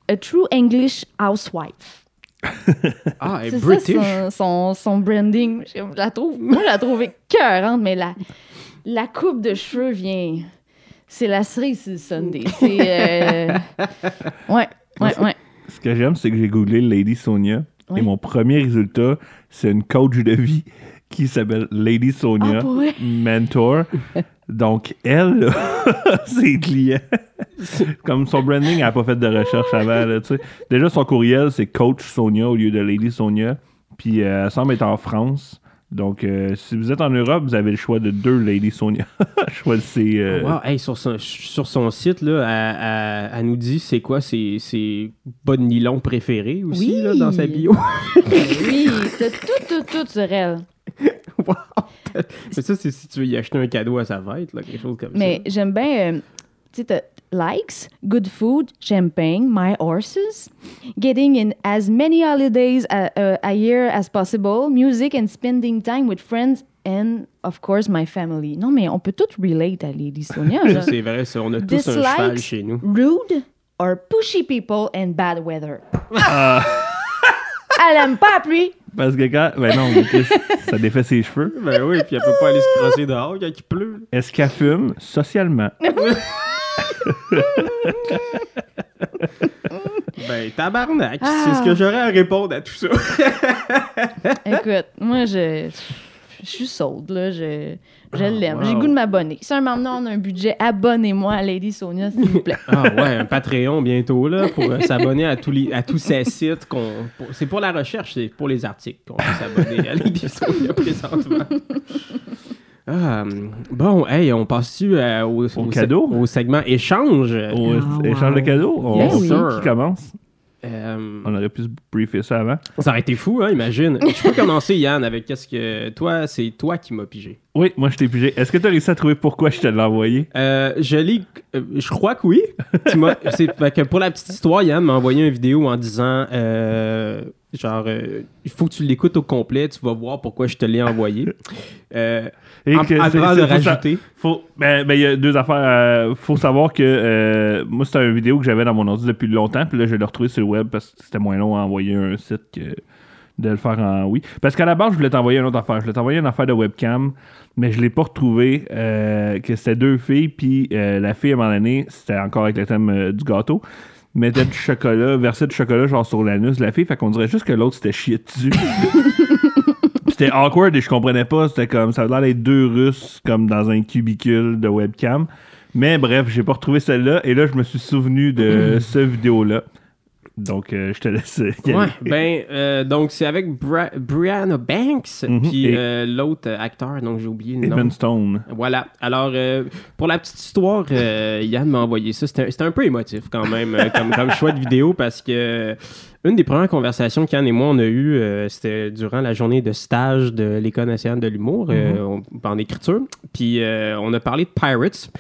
[0.08, 2.06] a true English housewife.
[3.19, 3.95] Ah, elle est British.
[3.95, 5.63] ça son, son, son branding.
[5.73, 8.13] Je la trouve, moi, je la trouve écœurante, mais la,
[8.86, 10.39] la coupe de cheveux vient...
[11.08, 12.43] C'est la cerise sur le Sunday.
[12.60, 12.80] C'est...
[12.82, 13.58] euh,
[14.49, 14.67] Ouais,
[14.99, 15.36] ouais, ouais.
[15.69, 17.63] Ce que j'aime, c'est que j'ai googlé Lady Sonia.
[17.89, 17.99] Oui.
[17.99, 19.17] Et mon premier résultat,
[19.49, 20.63] c'est une coach de vie
[21.15, 22.91] qui s'appelle Lady Sonia Ah?
[23.02, 23.84] Mentor.
[24.49, 25.49] Donc, elle,
[26.26, 26.99] ses clients,
[28.04, 30.06] comme son branding, elle n'a pas fait de recherche avant.
[30.06, 30.39] là, tu sais.
[30.69, 33.58] Déjà, son courriel, c'est Coach Sonia au lieu de Lady Sonia.
[33.97, 35.60] Puis, euh, elle semble être en France.
[35.91, 39.06] Donc, euh, si vous êtes en Europe, vous avez le choix de deux Lady Sonia.
[39.52, 40.15] Choisissez.
[40.17, 44.02] euh, Wow, hey, sur, son, sur son site, là, elle, elle- elle nous dit c'est
[44.02, 45.12] quoi ses, ses
[45.45, 47.02] bas de nylon préférés aussi Oui.
[47.04, 47.76] là, dans sa bio.
[48.67, 50.58] oui, c'est tout, tout, tout sur elle.
[51.47, 51.84] Wow.
[52.56, 54.82] Mais ça, c'est si tu veux y acheter un cadeau à sa fête, là, quelque
[54.82, 56.19] chose comme Mais j'aime bien, euh,
[56.71, 60.49] tu sais, likes, good food, champagne, my horses,
[60.99, 66.08] getting in as many holidays a, a- a year as possible, music and spending time
[66.08, 68.56] with friends and, of course, my family.
[68.58, 70.62] Non, mais on peut tout relate à Lady Sonia.
[70.73, 70.82] ça.
[70.84, 72.79] C'est vrai, ça, on a tous un cheval Dislikes, chez nous.
[72.84, 73.43] rude
[73.79, 75.79] or pushy people and bad weather.
[77.89, 78.71] Elle aime pas la pluie.
[78.95, 79.51] Parce que quand.
[79.58, 80.23] Ben non, mais
[80.69, 81.53] ça défait ses cheveux.
[81.62, 84.06] Ben oui, puis elle peut pas aller se crosser dehors quand il pleut.
[84.12, 85.71] Est-ce qu'elle fume socialement?
[90.27, 91.43] Ben, tabarnak, Ah.
[91.45, 92.88] c'est ce que j'aurais à répondre à tout ça.
[94.45, 95.69] Écoute, moi, je,
[96.41, 97.32] je suis sold, là.
[97.32, 97.75] Je,
[98.13, 98.58] je l'aime.
[98.58, 98.63] wow.
[98.63, 99.38] J'ai le goût de m'abonner.
[99.41, 102.56] Si un moment on a un budget, abonnez-moi à Lady Sonia, s'il vous plaît.
[102.67, 106.23] Ah ouais, un Patreon bientôt là pour euh, s'abonner à tous les à tous ces
[106.23, 109.93] sites qu'on pour- c'est pour la recherche, c'est pour les articles qu'on peut s'abonner à
[109.95, 111.45] l'édition présentement.
[112.86, 113.23] Ah,
[113.71, 116.06] bon, hey, on passe-tu euh, au, Au au cadeau?
[116.12, 117.32] au segment échange?
[117.34, 118.36] Au Ah, échange wow.
[118.36, 118.82] de cadeaux?
[118.84, 119.30] On, Yes, oui.
[119.30, 120.12] Qui commence?
[120.65, 122.58] Euh, On aurait pu se briefer ça avant.
[122.80, 123.99] ça aurait été fou, hein, imagine.
[124.02, 127.39] Je peux commencer, Yann, avec qu'est-ce que toi, c'est toi qui m'as pigé.
[127.56, 128.34] Oui, moi je t'ai pigé.
[128.38, 130.30] Est-ce que tu as réussi à trouver pourquoi je te l'ai envoyé?
[130.36, 131.21] Euh, je l'ai.
[131.56, 132.41] euh, je crois que oui.
[132.91, 132.97] Tu
[133.58, 137.21] fait que pour la petite histoire, Yann m'a envoyé une vidéo en disant euh,
[137.54, 137.88] genre,
[138.45, 141.28] il faut que tu l'écoutes au complet, tu vas voir pourquoi je te l'ai envoyé.
[142.65, 143.97] Et en- que de rajouter.
[144.15, 145.56] Faut, ben, ben, il y a deux affaires.
[145.58, 149.28] euh, faut savoir que euh, moi, c'était une vidéo que j'avais dans mon ordi depuis
[149.28, 151.60] longtemps, puis là, je l'ai retrouvée sur le web parce que c'était moins long à
[151.62, 152.62] envoyer un site que
[153.39, 154.21] de le faire en oui.
[154.41, 155.76] Parce qu'à la base, je voulais t'envoyer une autre affaire.
[155.78, 157.12] Je voulais t'envoyer une affaire de webcam,
[157.58, 158.63] mais je l'ai pas retrouvé.
[158.71, 162.43] euh, que c'était deux filles, puis euh, la fille, à un moment donné, c'était encore
[162.43, 163.62] avec le thème du gâteau,
[164.15, 167.28] mettait du chocolat, versait du chocolat genre sur l'anus de la fille, fait qu'on dirait
[167.28, 168.52] juste que l'autre s'était chié dessus.
[170.25, 171.49] C'était awkward et je comprenais pas.
[171.49, 175.27] C'était comme ça a l'air d'être deux Russes comme dans un cubicule de webcam.
[175.75, 179.63] Mais bref, j'ai pas retrouvé celle-là et là je me suis souvenu de ce vidéo-là.
[180.36, 181.43] Donc euh, je te laisse.
[181.67, 185.41] Ouais, ben, euh, donc c'est avec Bra- Brianna Banks, Mhm.
[185.43, 187.77] puis Et- euh, l'autre acteur, donc j'ai oublié le nom.
[187.77, 188.43] Evan Stone.
[188.49, 188.88] Voilà.
[188.99, 189.31] Alors,
[189.95, 192.25] pour la petite histoire, Yann m'a envoyé ça.
[192.25, 195.75] C'était un peu émotif quand même comme, comme choix de vidéo parce que
[196.25, 199.62] une des premières conversations qu'Yann et moi on a eues, euh, c'était durant la journée
[199.62, 203.01] de stage de l'École nationale de l'humour euh, on- en écriture.
[203.33, 205.12] Puis euh, on a parlé de Pirates,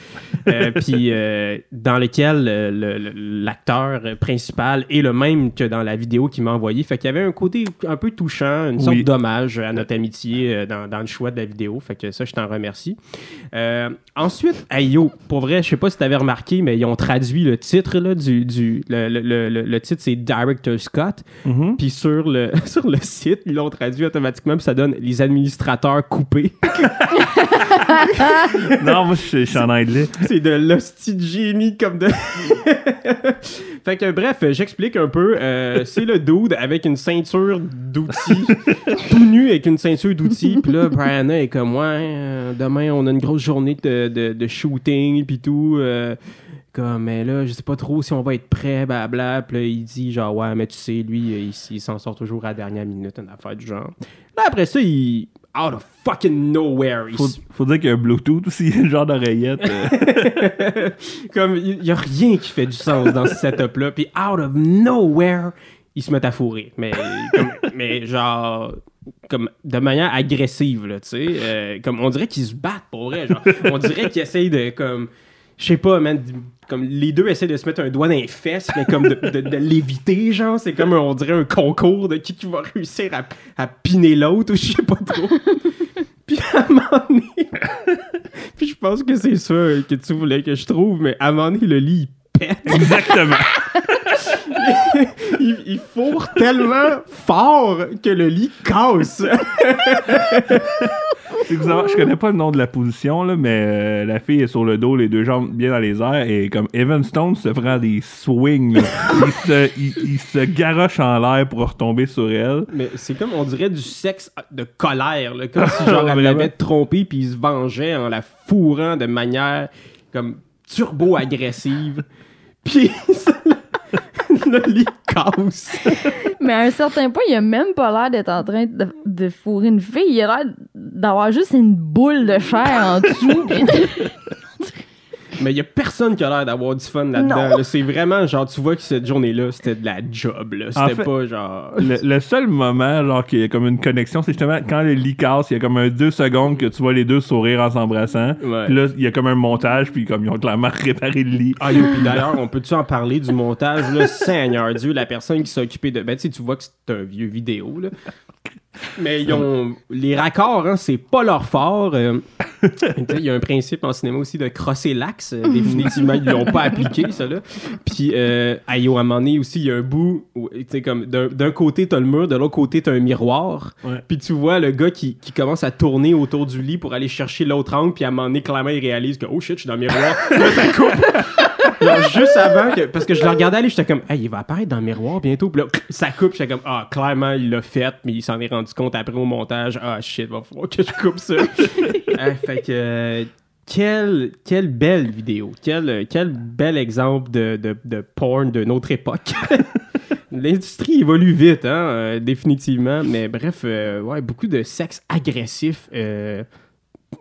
[0.75, 1.11] puis
[1.71, 6.51] dans lequel le- le- l'acteur principal est le même que dans la vidéo qu'il m'a
[6.53, 6.83] envoyé.
[6.83, 9.03] Fait qu'il y avait un côté un peu touchant, une sorte Oui.
[9.03, 11.79] d'hommage à notre amitié dans, dans le choix de la vidéo.
[11.79, 12.95] Fait que ça, je t'en remercie.
[14.15, 17.43] Ensuite, hey, yo, pour vrai, je sais pas si t'avais remarqué, mais ils ont traduit
[17.43, 21.23] le titre là, du, du le, le- le- le- titre c'est Director Scott.
[21.45, 21.75] Mhm.
[21.77, 26.07] Puis sur le sur le site, ils l'ont traduit automatiquement, puis ça donne les administrateurs
[26.07, 26.53] coupés.
[28.83, 30.07] non, moi je je suis en anglais.
[30.27, 32.09] c'est de l'hostie de génie comme de.
[33.83, 35.35] fait que bref, j'explique un peu.
[35.39, 38.45] Euh, c'est le dude avec une ceinture d'outils,
[39.09, 40.59] tout nu avec une ceinture d'outils.
[40.61, 44.33] Puis là, Brianna est comme ouais, euh, demain on a une grosse journée de, de,
[44.33, 45.77] de shooting puis tout.
[45.79, 46.15] euh,
[46.73, 49.43] comme, mais là, je sais pas trop si on va être prêt, blabla.
[49.43, 52.43] Puis là, il dit, genre, ouais, mais tu sais, lui, il, il s'en sort toujours
[52.45, 53.91] à la dernière minute, une affaire du genre.
[54.35, 55.27] Là, après ça, il.
[55.55, 58.89] Out of fucking nowhere, il Faut, faut dire qu'il y a un Bluetooth aussi, le
[58.89, 59.61] genre d'oreillette.
[59.69, 60.89] euh.
[61.33, 64.39] comme il y a rien qui fait du sens dans ce setup là puis out
[64.39, 65.51] of nowhere
[65.95, 66.89] ils se mettent à fourrer mais
[67.35, 68.73] comme- mais genre
[69.29, 73.11] comme de manière agressive là tu sais euh, comme on dirait qu'ils se battent pour
[73.11, 75.07] vrai genre on dirait qu'ils essayent de comme
[75.57, 76.21] je sais pas man
[76.69, 79.15] comme les deux essaient de se mettre un doigt dans les fesses mais comme de,
[79.15, 82.61] de- de l'éviter genre c'est comme un- on dirait un concours de qui, qui va
[82.73, 83.27] réussir à,
[83.61, 85.27] à piner l'autre ou je sais pas trop.
[86.25, 87.23] Puis à un moment donné
[88.57, 89.53] puis je pense que c'est ça
[89.87, 92.57] que tu voulais que je trouve, mais à un moment donné, le lit, il pète.
[92.65, 93.35] Exactement.
[95.39, 99.23] il, il fourre tellement fort que le lit casse.
[101.45, 104.47] C'est je connais pas le nom de la position, là, mais euh, la fille est
[104.47, 107.49] sur le dos, les deux jambes bien dans les airs, et comme Evan Stone se
[107.49, 108.81] prend des swings, là.
[109.25, 112.65] il, se, il, il se garoche en l'air pour retomber sur elle.
[112.73, 116.49] mais c'est comme, on dirait du sexe de colère, là, comme si genre elle l'avait
[116.49, 119.69] trompé puis il se vengeait en la fourrant de manière
[120.11, 120.37] comme
[120.73, 122.03] turbo-agressive.
[122.63, 122.91] Puis
[124.45, 125.77] le lit casse.
[126.39, 129.29] Mais à un certain point, il a même pas l'air d'être en train de, de
[129.29, 130.03] fourrer une fille.
[130.07, 133.47] Il a l'air d'avoir juste une boule de chair en dessous.
[135.41, 137.57] Mais il y a personne qui a l'air d'avoir du fun là-dedans.
[137.57, 137.63] Là.
[137.63, 140.65] C'est vraiment, genre, tu vois que cette journée-là, c'était de la job, là.
[140.69, 141.71] C'était En fait- pas, genre...
[141.77, 144.93] Le, le seul moment, genre, qu'il y a comme une connexion, c'est justement quand le
[144.93, 147.61] lit casse, il y a comme un deux secondes que tu vois les deux sourire
[147.61, 148.35] en s'embrassant.
[148.43, 148.65] Ouais.
[148.65, 151.29] Puis là, il y a comme un montage, puis comme ils ont clairement réparé le
[151.37, 151.55] lit.
[151.59, 154.07] Ah, yo, puis d'ailleurs, on peut-tu en parler du montage, là?
[154.07, 156.01] Seigneur Dieu, la personne qui s'est occupée de...
[156.01, 157.89] Ben, tu sais, tu vois que c'est un vieux vidéo, là.
[158.99, 159.75] Mais ils ont...
[159.89, 161.93] Les raccords, hein, c'est pas leur fort.
[161.93, 162.19] euh.
[163.17, 165.33] Il y a un principe en cinéma aussi de crosser l'axe.
[165.33, 167.39] Euh, Définitivement, ils l'ont pas appliqué, ça, là.
[167.85, 170.65] Puis, euh, yo, à un moment donné aussi, il y a un bout où, tu
[170.69, 173.73] sais, comme, d'un côté, t'as le mur, de l'autre côté, t'as un miroir.
[173.83, 174.01] Ouais.
[174.07, 177.07] Puis tu vois le gars qui, qui commence à tourner autour du lit pour aller
[177.07, 179.61] chercher l'autre angle, puis à un moment donné, clairement, il réalise que, oh shit, je
[179.61, 180.15] suis dans le miroir.
[180.31, 180.93] Là, ça coupe.
[181.81, 184.39] Genre, juste avant, que, parce que je le regardais aller, j'étais comme, hey, il va
[184.39, 185.49] apparaître dans le miroir bientôt.
[185.49, 188.47] Puis là, ça coupe, j'étais comme, ah, clairement, il l'a fait, mais il s'en est
[188.47, 189.79] rendu compte après au montage.
[189.81, 191.35] Ah, shit, va falloir que je coupe ça.
[192.45, 193.25] Fait que,
[193.65, 195.51] quelle, quelle belle vidéo.
[195.61, 199.33] Quel, quel bel exemple de, de, de porn d'une autre époque.
[200.31, 203.03] L'industrie évolue vite, hein, euh, définitivement.
[203.03, 205.89] Mais bref, euh, ouais, beaucoup de sexe agressif.
[205.93, 206.43] euh,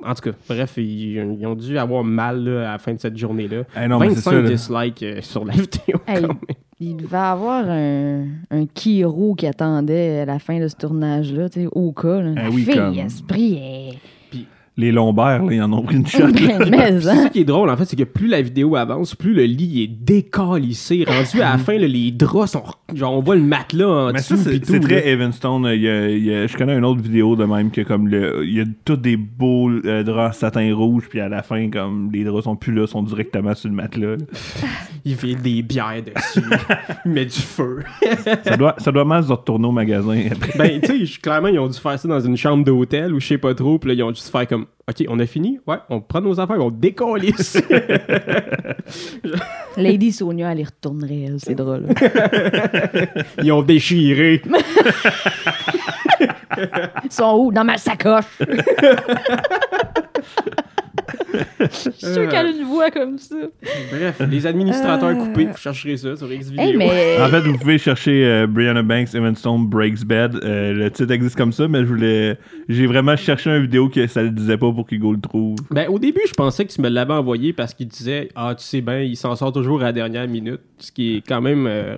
[0.02, 3.00] en tout cas, bref, ils, ils ont dû avoir mal là, à la fin de
[3.00, 3.64] cette journée-là.
[3.74, 4.48] C'est 25 ça, là.
[4.48, 6.00] dislikes euh, sur la vidéo.
[6.06, 6.36] Hey, quand même.
[6.84, 11.62] Il devait avoir un, un Kiro qui attendait à la fin de ce tournage-là, tu
[11.62, 12.20] sais, au cas.
[12.20, 12.32] Là.
[12.36, 13.98] Ah La oui, fille, comme- esprit, est...
[14.78, 16.28] Les lombaires, là, ils en ont pris une shot.
[16.32, 17.00] Ben, hein.
[17.00, 19.82] ça qui est drôle, en fait, c'est que plus la vidéo avance, plus le lit
[19.82, 21.04] est décalissé.
[21.06, 22.62] Rendu à la fin, là, les draps sont.
[22.94, 24.48] Genre, on voit le matelas en Mais ça, dessous.
[24.64, 25.08] c'est très.
[25.08, 25.70] Evanstone.
[25.74, 28.08] Il y a- il y a- je connais une autre vidéo de même que comme
[28.08, 31.68] le, il y a tous des beaux euh, draps satin rouge, puis à la fin,
[31.70, 34.16] comme les draps sont plus là, sont directement sur le matelas.
[34.16, 34.24] là.
[35.04, 36.46] Il fait des bières dessus.
[37.04, 37.80] il met du feu.
[38.44, 40.56] ça, doit, ça doit mal se retourner au magasin après.
[40.56, 43.26] ben, tu sais, clairement, ils ont dû faire ça dans une chambre d'hôtel ou je
[43.26, 43.80] sais pas trop.
[43.80, 45.60] Puis là, ils ont juste faire comme, OK, on a fini?
[45.66, 47.56] Ouais, on prend nos affaires, on décalisse.
[49.76, 51.86] Lady Sonia, elle y retournerait, elle, c'est drôle.
[53.42, 54.42] ils ont déchiré.
[57.04, 57.52] Ils sont où?
[57.52, 58.24] Dans ma sacoche!
[61.60, 63.36] Je suis sûre qu'elle a une voix comme ça.
[63.90, 65.14] Bref, les administrateurs Euh.
[65.14, 66.64] coupés, vous chercherez ça sur X vidéo.
[66.66, 67.18] Hey, mais.
[67.20, 70.36] En fait, vous pouvez chercher euh, Brianna Banks, Evanstone Breaks Bed.
[70.42, 72.38] Euh, le titre existe comme ça, mais je voulais.
[72.68, 75.56] J'ai vraiment cherché une vidéo que ça le disait pas pour qu'Hugo le trouve.
[75.70, 78.64] Ben, au début, je pensais que tu me l'avais envoyé parce qu'il disait Ah, tu
[78.64, 80.60] sais bien, il s'en sort toujours à la dernière minute.
[80.78, 81.66] Ce qui est quand même.
[81.66, 81.96] euh,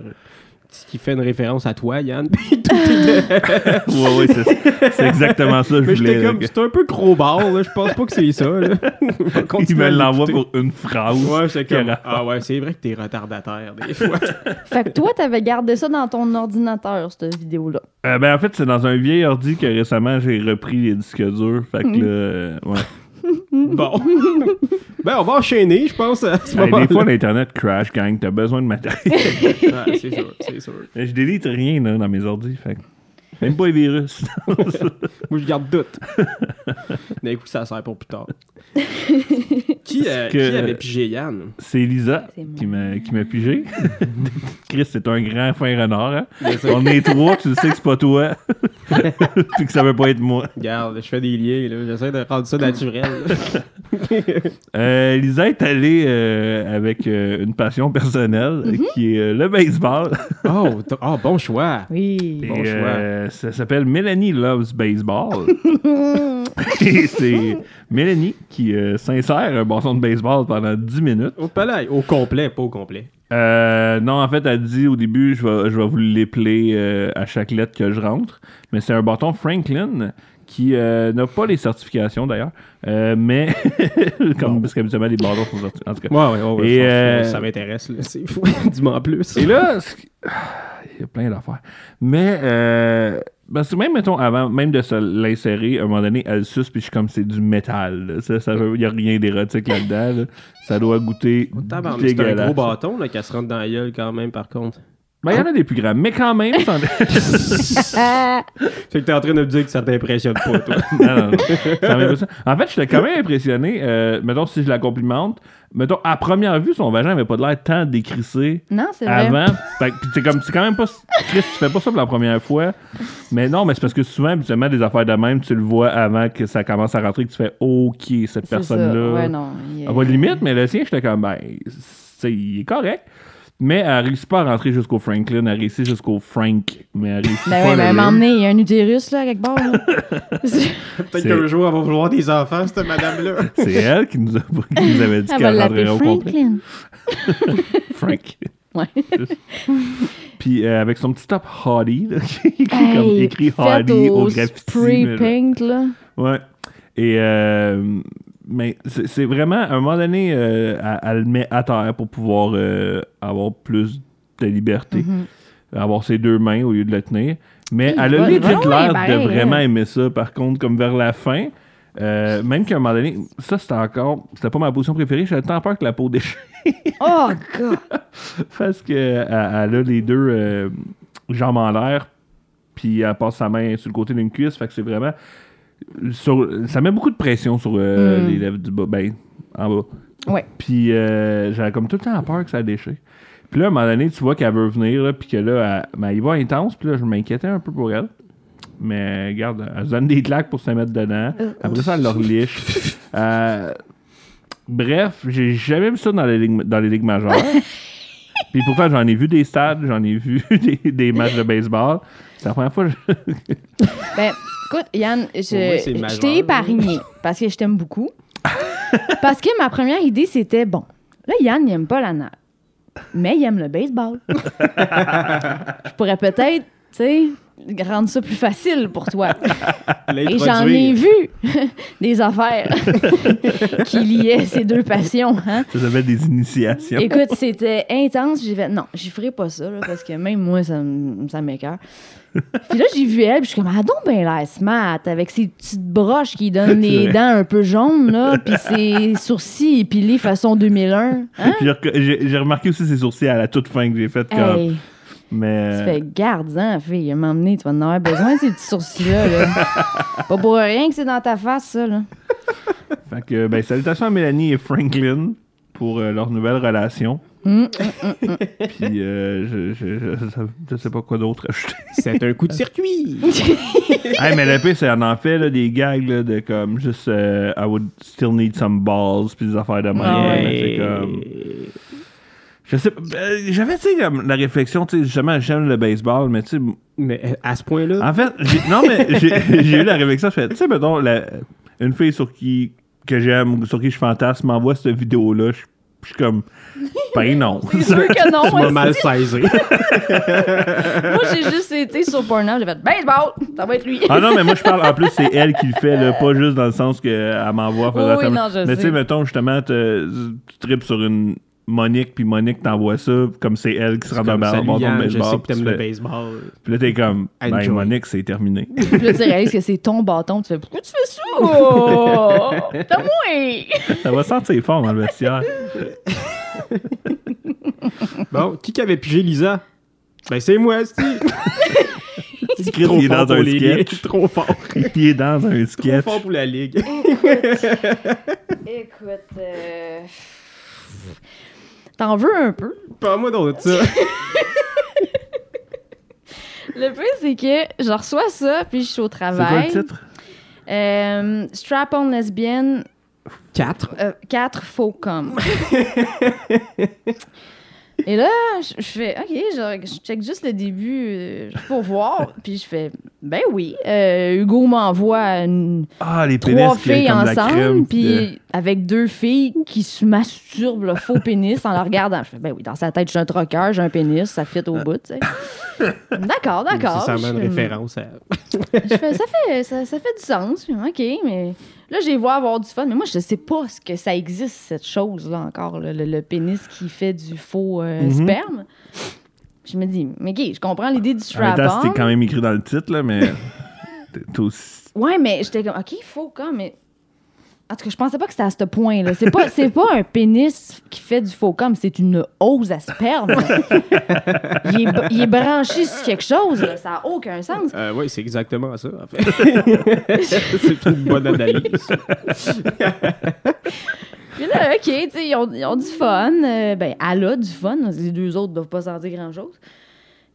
[0.81, 2.27] ce qui fait une référence à toi, Yann.
[2.31, 3.29] Puis tout est-
[3.87, 5.75] ouais, ouais, c'est c'est exactement ça.
[5.75, 6.13] Je Mais voulais.
[6.13, 7.63] j'étais comme, c'est un peu gros barre, là.
[7.63, 8.67] Je pense pas que c'est ça, là.
[9.69, 11.23] Il me l'envoie pour une phrase.
[11.25, 14.19] Ouais, j'étais comme, ah ouais, c'est vrai que t'es retardataire, des fois.
[14.65, 17.81] Fait que toi, t'avais gardé ça dans ton ordinateur, cette vidéo-là.
[18.05, 21.21] Euh, ben, en fait, c'est dans un vieil ordi que récemment j'ai repris les disques
[21.23, 21.63] durs.
[21.71, 22.03] Fait que là.
[22.05, 22.79] euh, ouais.
[23.51, 23.99] bon.
[25.03, 26.85] ben, on va enchaîner, je pense, à ce Hey, moment-là.
[26.87, 28.17] des fois, l'Internet crash, gang.
[28.19, 28.99] T'as besoin de matériel.
[29.05, 30.73] Ouais, c'est sûr, c'est sûr.
[30.95, 32.55] je délite rien là, dans mes ordis.
[32.55, 32.79] Fait que-
[33.41, 34.23] Même pas les virus.
[34.47, 35.99] Moi, je garde doute.
[37.23, 38.27] D'un coup, ça sert pour plus tard.
[39.83, 41.51] qui, euh, que- qui avait pigé Yann?
[41.59, 43.63] C'est Lisa qui m'a qui m'a pigé.
[44.69, 46.13] Chris, c'est un grand fin renard.
[46.13, 46.25] Hein?
[46.65, 48.35] On est trois, tu sais que c'est pas toi.
[49.57, 50.47] Puis que ça veut pas être moi.
[50.57, 51.85] Regarde, je fais des liens, là.
[51.85, 53.05] J'essaie de rendre ça naturel.
[54.75, 60.11] Euh, Lisa est allée euh, avec euh, une passion personnelle qui est euh, le baseball.
[60.47, 61.83] oh, t- oh, bon choix.
[61.89, 62.41] Oui.
[62.43, 63.29] Et, Bon choix.
[63.35, 65.45] Ça s'appelle Mélanie Loves Baseball.
[66.81, 67.57] Et c'est
[67.91, 71.33] Mélanie qui euh, s'insère un bâton de baseball pendant 10 minutes.
[71.37, 73.09] Au palais, au complet, pas au complet.
[73.33, 77.11] Euh, non, en fait, elle dit au début, je vais, je vais vous l'épeler euh,
[77.15, 78.39] à chaque lettre que je rentre.
[78.71, 80.11] Mais c'est un bâton Franklin
[80.45, 82.51] qui euh, n'a pas les certifications d'ailleurs.
[82.87, 83.49] Euh, mais,
[84.39, 85.87] comme parce qu'habituellement, les bâtons sont certifiés.
[85.87, 86.09] En tout cas.
[86.09, 86.69] Ouais, ouais, ouais.
[86.69, 87.91] Et, euh, Ça m'intéresse.
[88.01, 88.41] C'est fou.
[88.71, 89.37] Dis-moi en plus.
[89.37, 89.79] Et là,
[90.97, 91.61] il y a plein d'affaires.
[92.01, 93.19] Mais, euh,
[93.53, 96.69] parce que même, mettons, avant même de se l'insérer, à un moment donné, elle suce,
[96.69, 98.07] puis je suis comme, c'est du métal.
[98.07, 98.21] là.
[98.21, 100.21] Ça, ça il n'y a rien d'érotique là-dedans.
[100.21, 100.25] là.
[100.65, 103.91] Ça doit goûter Tabarnak, C'est un gros bâton là, qu'elle se rentre dans la gueule
[103.95, 104.79] quand même, par contre.
[105.25, 106.65] Ben, il y en a des plus grands, mais quand même, C'est
[108.91, 110.75] que t'es en train de me dire que ça t'impressionne pas, toi.
[110.99, 111.37] Non, non, non.
[111.81, 112.29] Ça m'impressionne.
[112.45, 113.79] En fait, j'étais quand même impressionné.
[113.81, 115.39] euh, mettons, si je la complimente,
[115.73, 119.27] mettons, à première vue, son vagin avait pas de l'air tant décrissé non, c'est vrai.
[119.27, 119.45] avant.
[119.79, 120.85] Fait que, puis c'est comme, c'est quand même pas.
[121.29, 122.73] Chris, tu fais pas ça pour la première fois.
[123.31, 125.89] Mais non, mais c'est parce que souvent, habituellement, des affaires de même, tu le vois
[125.89, 128.57] avant que ça commence à rentrer, que tu fais, OK, cette C'est ça.
[128.57, 129.13] personne-là.
[129.13, 129.47] Ouais, non.
[129.77, 133.01] il pas de limite, mais le sien, j'étais comme, ben, c'est- il est correct.
[133.59, 136.63] Mais elle réussit pas à rentrer jusqu'au Franklin, elle réussit jusqu'au Frank.
[136.93, 139.11] Mais elle réussit Ben pas oui, mais à moment donné, il y a un utérus,
[139.11, 139.55] là, quelque part.
[141.11, 143.35] Peut-être qu'un jour, elle va vouloir des enfants, cette madame-là.
[143.55, 146.31] C'est elle qui nous, a, qui nous avait dit qu'elle rentrerait au complet.
[146.33, 146.57] Franklin.
[147.93, 148.37] Frank.
[148.73, 148.87] Ouais.
[150.37, 151.85] Puis euh, avec son petit top là,
[152.19, 154.59] qui est écrit, comme, Hottie au au graffiti.
[154.69, 155.85] spray mais- paint, là.
[156.17, 156.39] Ouais.
[156.97, 158.01] Et euh,
[158.47, 162.07] mais c'est vraiment, à un moment donné, euh, elle, elle le met à terre pour
[162.07, 164.01] pouvoir euh, avoir plus
[164.39, 165.01] de liberté.
[165.01, 165.77] Mm-hmm.
[165.79, 167.35] Avoir ses deux mains au lieu de le tenir.
[167.71, 169.63] Mais Il elle a legit l'air de pareil, vraiment là.
[169.63, 170.09] aimer ça.
[170.09, 171.47] Par contre, comme vers la fin,
[171.99, 175.25] euh, même qu'à un moment donné, ça c'était encore, c'était pas ma position préférée.
[175.25, 176.37] J'avais tant peur que la peau déchire.
[176.99, 177.29] Oh,
[177.59, 177.77] God!
[178.57, 180.69] Parce que elle, elle a les deux euh,
[181.29, 182.07] jambes en l'air,
[182.73, 184.57] puis elle passe sa main sur le côté d'une cuisse.
[184.57, 185.11] Fait que c'est vraiment.
[186.11, 188.27] Sur- ça met beaucoup de pression sur euh, Mm.
[188.29, 189.13] les lèvres du bas, ben,
[189.57, 189.81] en bas.
[190.27, 190.45] Ouais.
[190.57, 192.95] Puis euh, j'avais comme tout le temps peur que ça déchire.
[193.51, 195.83] Puis là, à un moment donné, tu vois qu'elle veut venir, là, puis que là,
[195.93, 198.07] elle, ben, il va intense, puis là, je m'inquiétais un peu pour elle.
[198.81, 201.33] Mais regarde, elle se donne des claques pour se mettre dedans.
[201.61, 202.97] Après ça, elle leur liche.
[203.17, 203.71] Euh,
[204.67, 207.31] bref, j'ai jamais vu ça dans les ligues, dans les ligues majeures.
[208.51, 211.99] Puis pourtant, j'en ai vu des stades, j'en ai vu des, des matchs de baseball.
[212.37, 213.13] C'est la première fois que je...
[214.17, 214.33] Ben,
[214.65, 218.09] écoute, Yann, je, t'ai épargné parce que je t'aime beaucoup.
[219.21, 220.83] parce que ma première idée, c'était bon.
[221.27, 222.29] Là, Yann, il aime pas la nage.
[223.13, 224.21] Mais il aime le baseball.
[224.29, 227.23] je pourrais peut-être, tu sais,
[227.83, 229.33] rendre ça plus facile pour toi.
[230.15, 231.29] Et j'en ai vu
[231.99, 232.73] des affaires
[233.85, 235.35] qui liaient ces deux passions.
[235.45, 235.65] Hein?
[235.73, 236.99] ça s'appelle des initiations.
[236.99, 238.43] Écoute, c'était intense.
[238.43, 240.81] J'ai fait, non, j'y ferai pas ça, là, parce que même moi, ça,
[241.29, 241.77] ça m'écoeure.
[242.69, 245.29] Puis là, j'ai vu elle, puis je suis comme, ah, donc ben l'air smart, avec
[245.29, 250.17] ses petites broches qui donnent les dents un peu jaunes, là, puis ses sourcils épilés
[250.17, 251.27] façon 2001.
[251.37, 251.53] Hein?
[251.61, 254.57] J'ai remarqué aussi ses sourcils à la toute fin que j'ai fait comme.
[254.57, 254.75] Hey,
[255.31, 255.77] Mais.
[255.77, 259.27] tu fais garde-en, fille, à donné, tu vas en avoir besoin de ces petits sourcils-là.
[259.27, 259.47] là.
[260.27, 262.01] pas pour rien que c'est dans ta face, ça, là.
[263.09, 265.33] Fait que, ben, salutations à Mélanie et Franklin
[265.73, 267.19] pour euh, leur nouvelle relation.
[267.45, 267.67] Hum,
[268.69, 271.73] Puis, euh, je, je, je, je sais pas quoi d'autre ajouter.
[271.93, 273.19] C'est un coup de circuit.
[274.19, 277.53] hey, mais le pire, c'est en fait là, des gags là, de comme juste euh,
[277.55, 281.21] I would still need some balls, puis des affaires de mais c'est comme.
[282.67, 283.01] Je sais pas.
[283.15, 286.49] euh, J'avais, tu sais, comme la réflexion, tu sais, justement, j'aime le baseball, mais tu
[286.57, 286.59] sais,
[286.97, 290.29] Mais euh, à ce point-là, En fait, j'ai- non, mais j'ai eu la réflexion.
[290.29, 291.25] Je fais, tu sais, mettons, la-
[291.79, 292.71] une fille sur qui
[293.05, 295.51] que j'aime ou sur qui je fantasme m'envoie cette vidéo-là.
[295.51, 295.61] Je
[296.05, 296.43] je suis comme,
[297.15, 297.61] ben non.
[297.71, 298.43] C'est sûr que non.
[298.49, 299.39] tu m'as mal saisi.
[299.41, 303.99] Moi, j'ai juste été sur Pornhub, j'ai fait baseball, ça va être lui.
[304.09, 306.33] ah non, mais moi, je parle, en plus, c'est elle qui le fait, là, pas
[306.33, 307.91] juste dans le sens qu'elle m'envoie.
[307.95, 308.91] Oui, non, je mais tu sais.
[308.91, 310.07] mettons, justement, te-
[310.47, 311.35] tu tripes sur une
[311.67, 314.85] Monique, puis Monique t'envoie ça, comme c'est elle qui se rend dans le bord de
[314.85, 315.23] je baseball.
[315.23, 316.41] sais que puis t'aimes tu le fais- baseball.
[316.63, 317.71] Puis là, t'es comme, ben.
[317.71, 318.67] Monique, c'est terminé.
[318.75, 320.41] Puis là, tu réalises que c'est ton bâton.
[320.43, 321.21] Tu fais Pourquoi tu fais ça?
[321.37, 322.51] Oh,
[322.87, 323.95] T'as moins!
[324.03, 325.41] ça va sentir fort dans le vestiaire.
[328.31, 329.61] Bon, qui qui avait pigé Lisa?
[330.29, 330.95] Ben, c'est moi, c'est
[332.57, 334.01] Il est dans un sketch.
[334.01, 334.45] Trop fort.
[334.95, 336.77] Il est dans un Trop fort pour la ligue.
[338.65, 339.99] Écoute, euh...
[341.97, 342.75] t'en veux un peu?
[342.99, 343.79] Parle-moi donc de ça.
[346.75, 349.71] Le plus, c'est que je reçois ça, puis je suis au C'est quoi travail.
[349.73, 350.03] le titre?
[350.67, 352.83] Euh, Strap-on lesbienne,
[353.53, 353.95] 4.
[354.27, 355.35] 4 faux comme.
[358.07, 358.27] Et là,
[358.61, 362.33] je, je fais, OK, je, je check juste le début euh, pour voir.
[362.43, 367.51] Puis je fais, ben oui, euh, Hugo m'envoie une- Ah, les trois filles comme ensemble,
[367.51, 372.21] crème, puis de- avec deux filles qui se masturbent le faux pénis en la regardant.
[372.23, 374.59] Je fais, ben oui, dans sa tête, suis un troqueur, j'ai un pénis, ça fit
[374.67, 375.19] au bout, tu sais.
[376.11, 377.01] D'accord, d'accord.
[377.05, 378.05] C'est ça, une Je- référence à.
[378.53, 380.65] je fais, ça fait, ça, ça fait du sens.
[380.69, 381.53] Je fais, OK, mais
[381.89, 382.85] là, j'ai vois avoir du fun.
[382.85, 386.21] Mais moi, je sais pas ce que ça existe, cette chose-là encore, le, le- le
[386.21, 388.11] pénis qui fait du faux euh, Mhm.
[388.11, 388.65] sperme.
[389.65, 391.81] Je me dis, mais OK, je comprends l'idée du strap-on.
[391.81, 393.21] c'était quand même écrit dans le titre, là, mais.
[394.37, 396.75] aussi- Ouais, mais j'étais comme, OK, faux comme, mais.
[397.67, 399.15] En tout cas, je pensais pas que c'était à ce point-là.
[399.15, 402.79] C'est pas, c'est pas un pénis qui fait du faux comme, c'est une hausse à
[402.79, 403.31] sperme.
[404.71, 406.77] il, est, il est branché sur quelque chose, là.
[406.77, 407.71] ça a aucun sens.
[407.73, 409.23] Euh, oui, c'est exactement ça, en fait.
[410.23, 411.87] c'est une bonne analyse.
[414.35, 416.33] Puis là, OK, ils ont, ils ont du fun.
[416.43, 417.77] Euh, ben, elle a du fun.
[417.97, 419.59] Les deux autres doivent pas sentir grand-chose.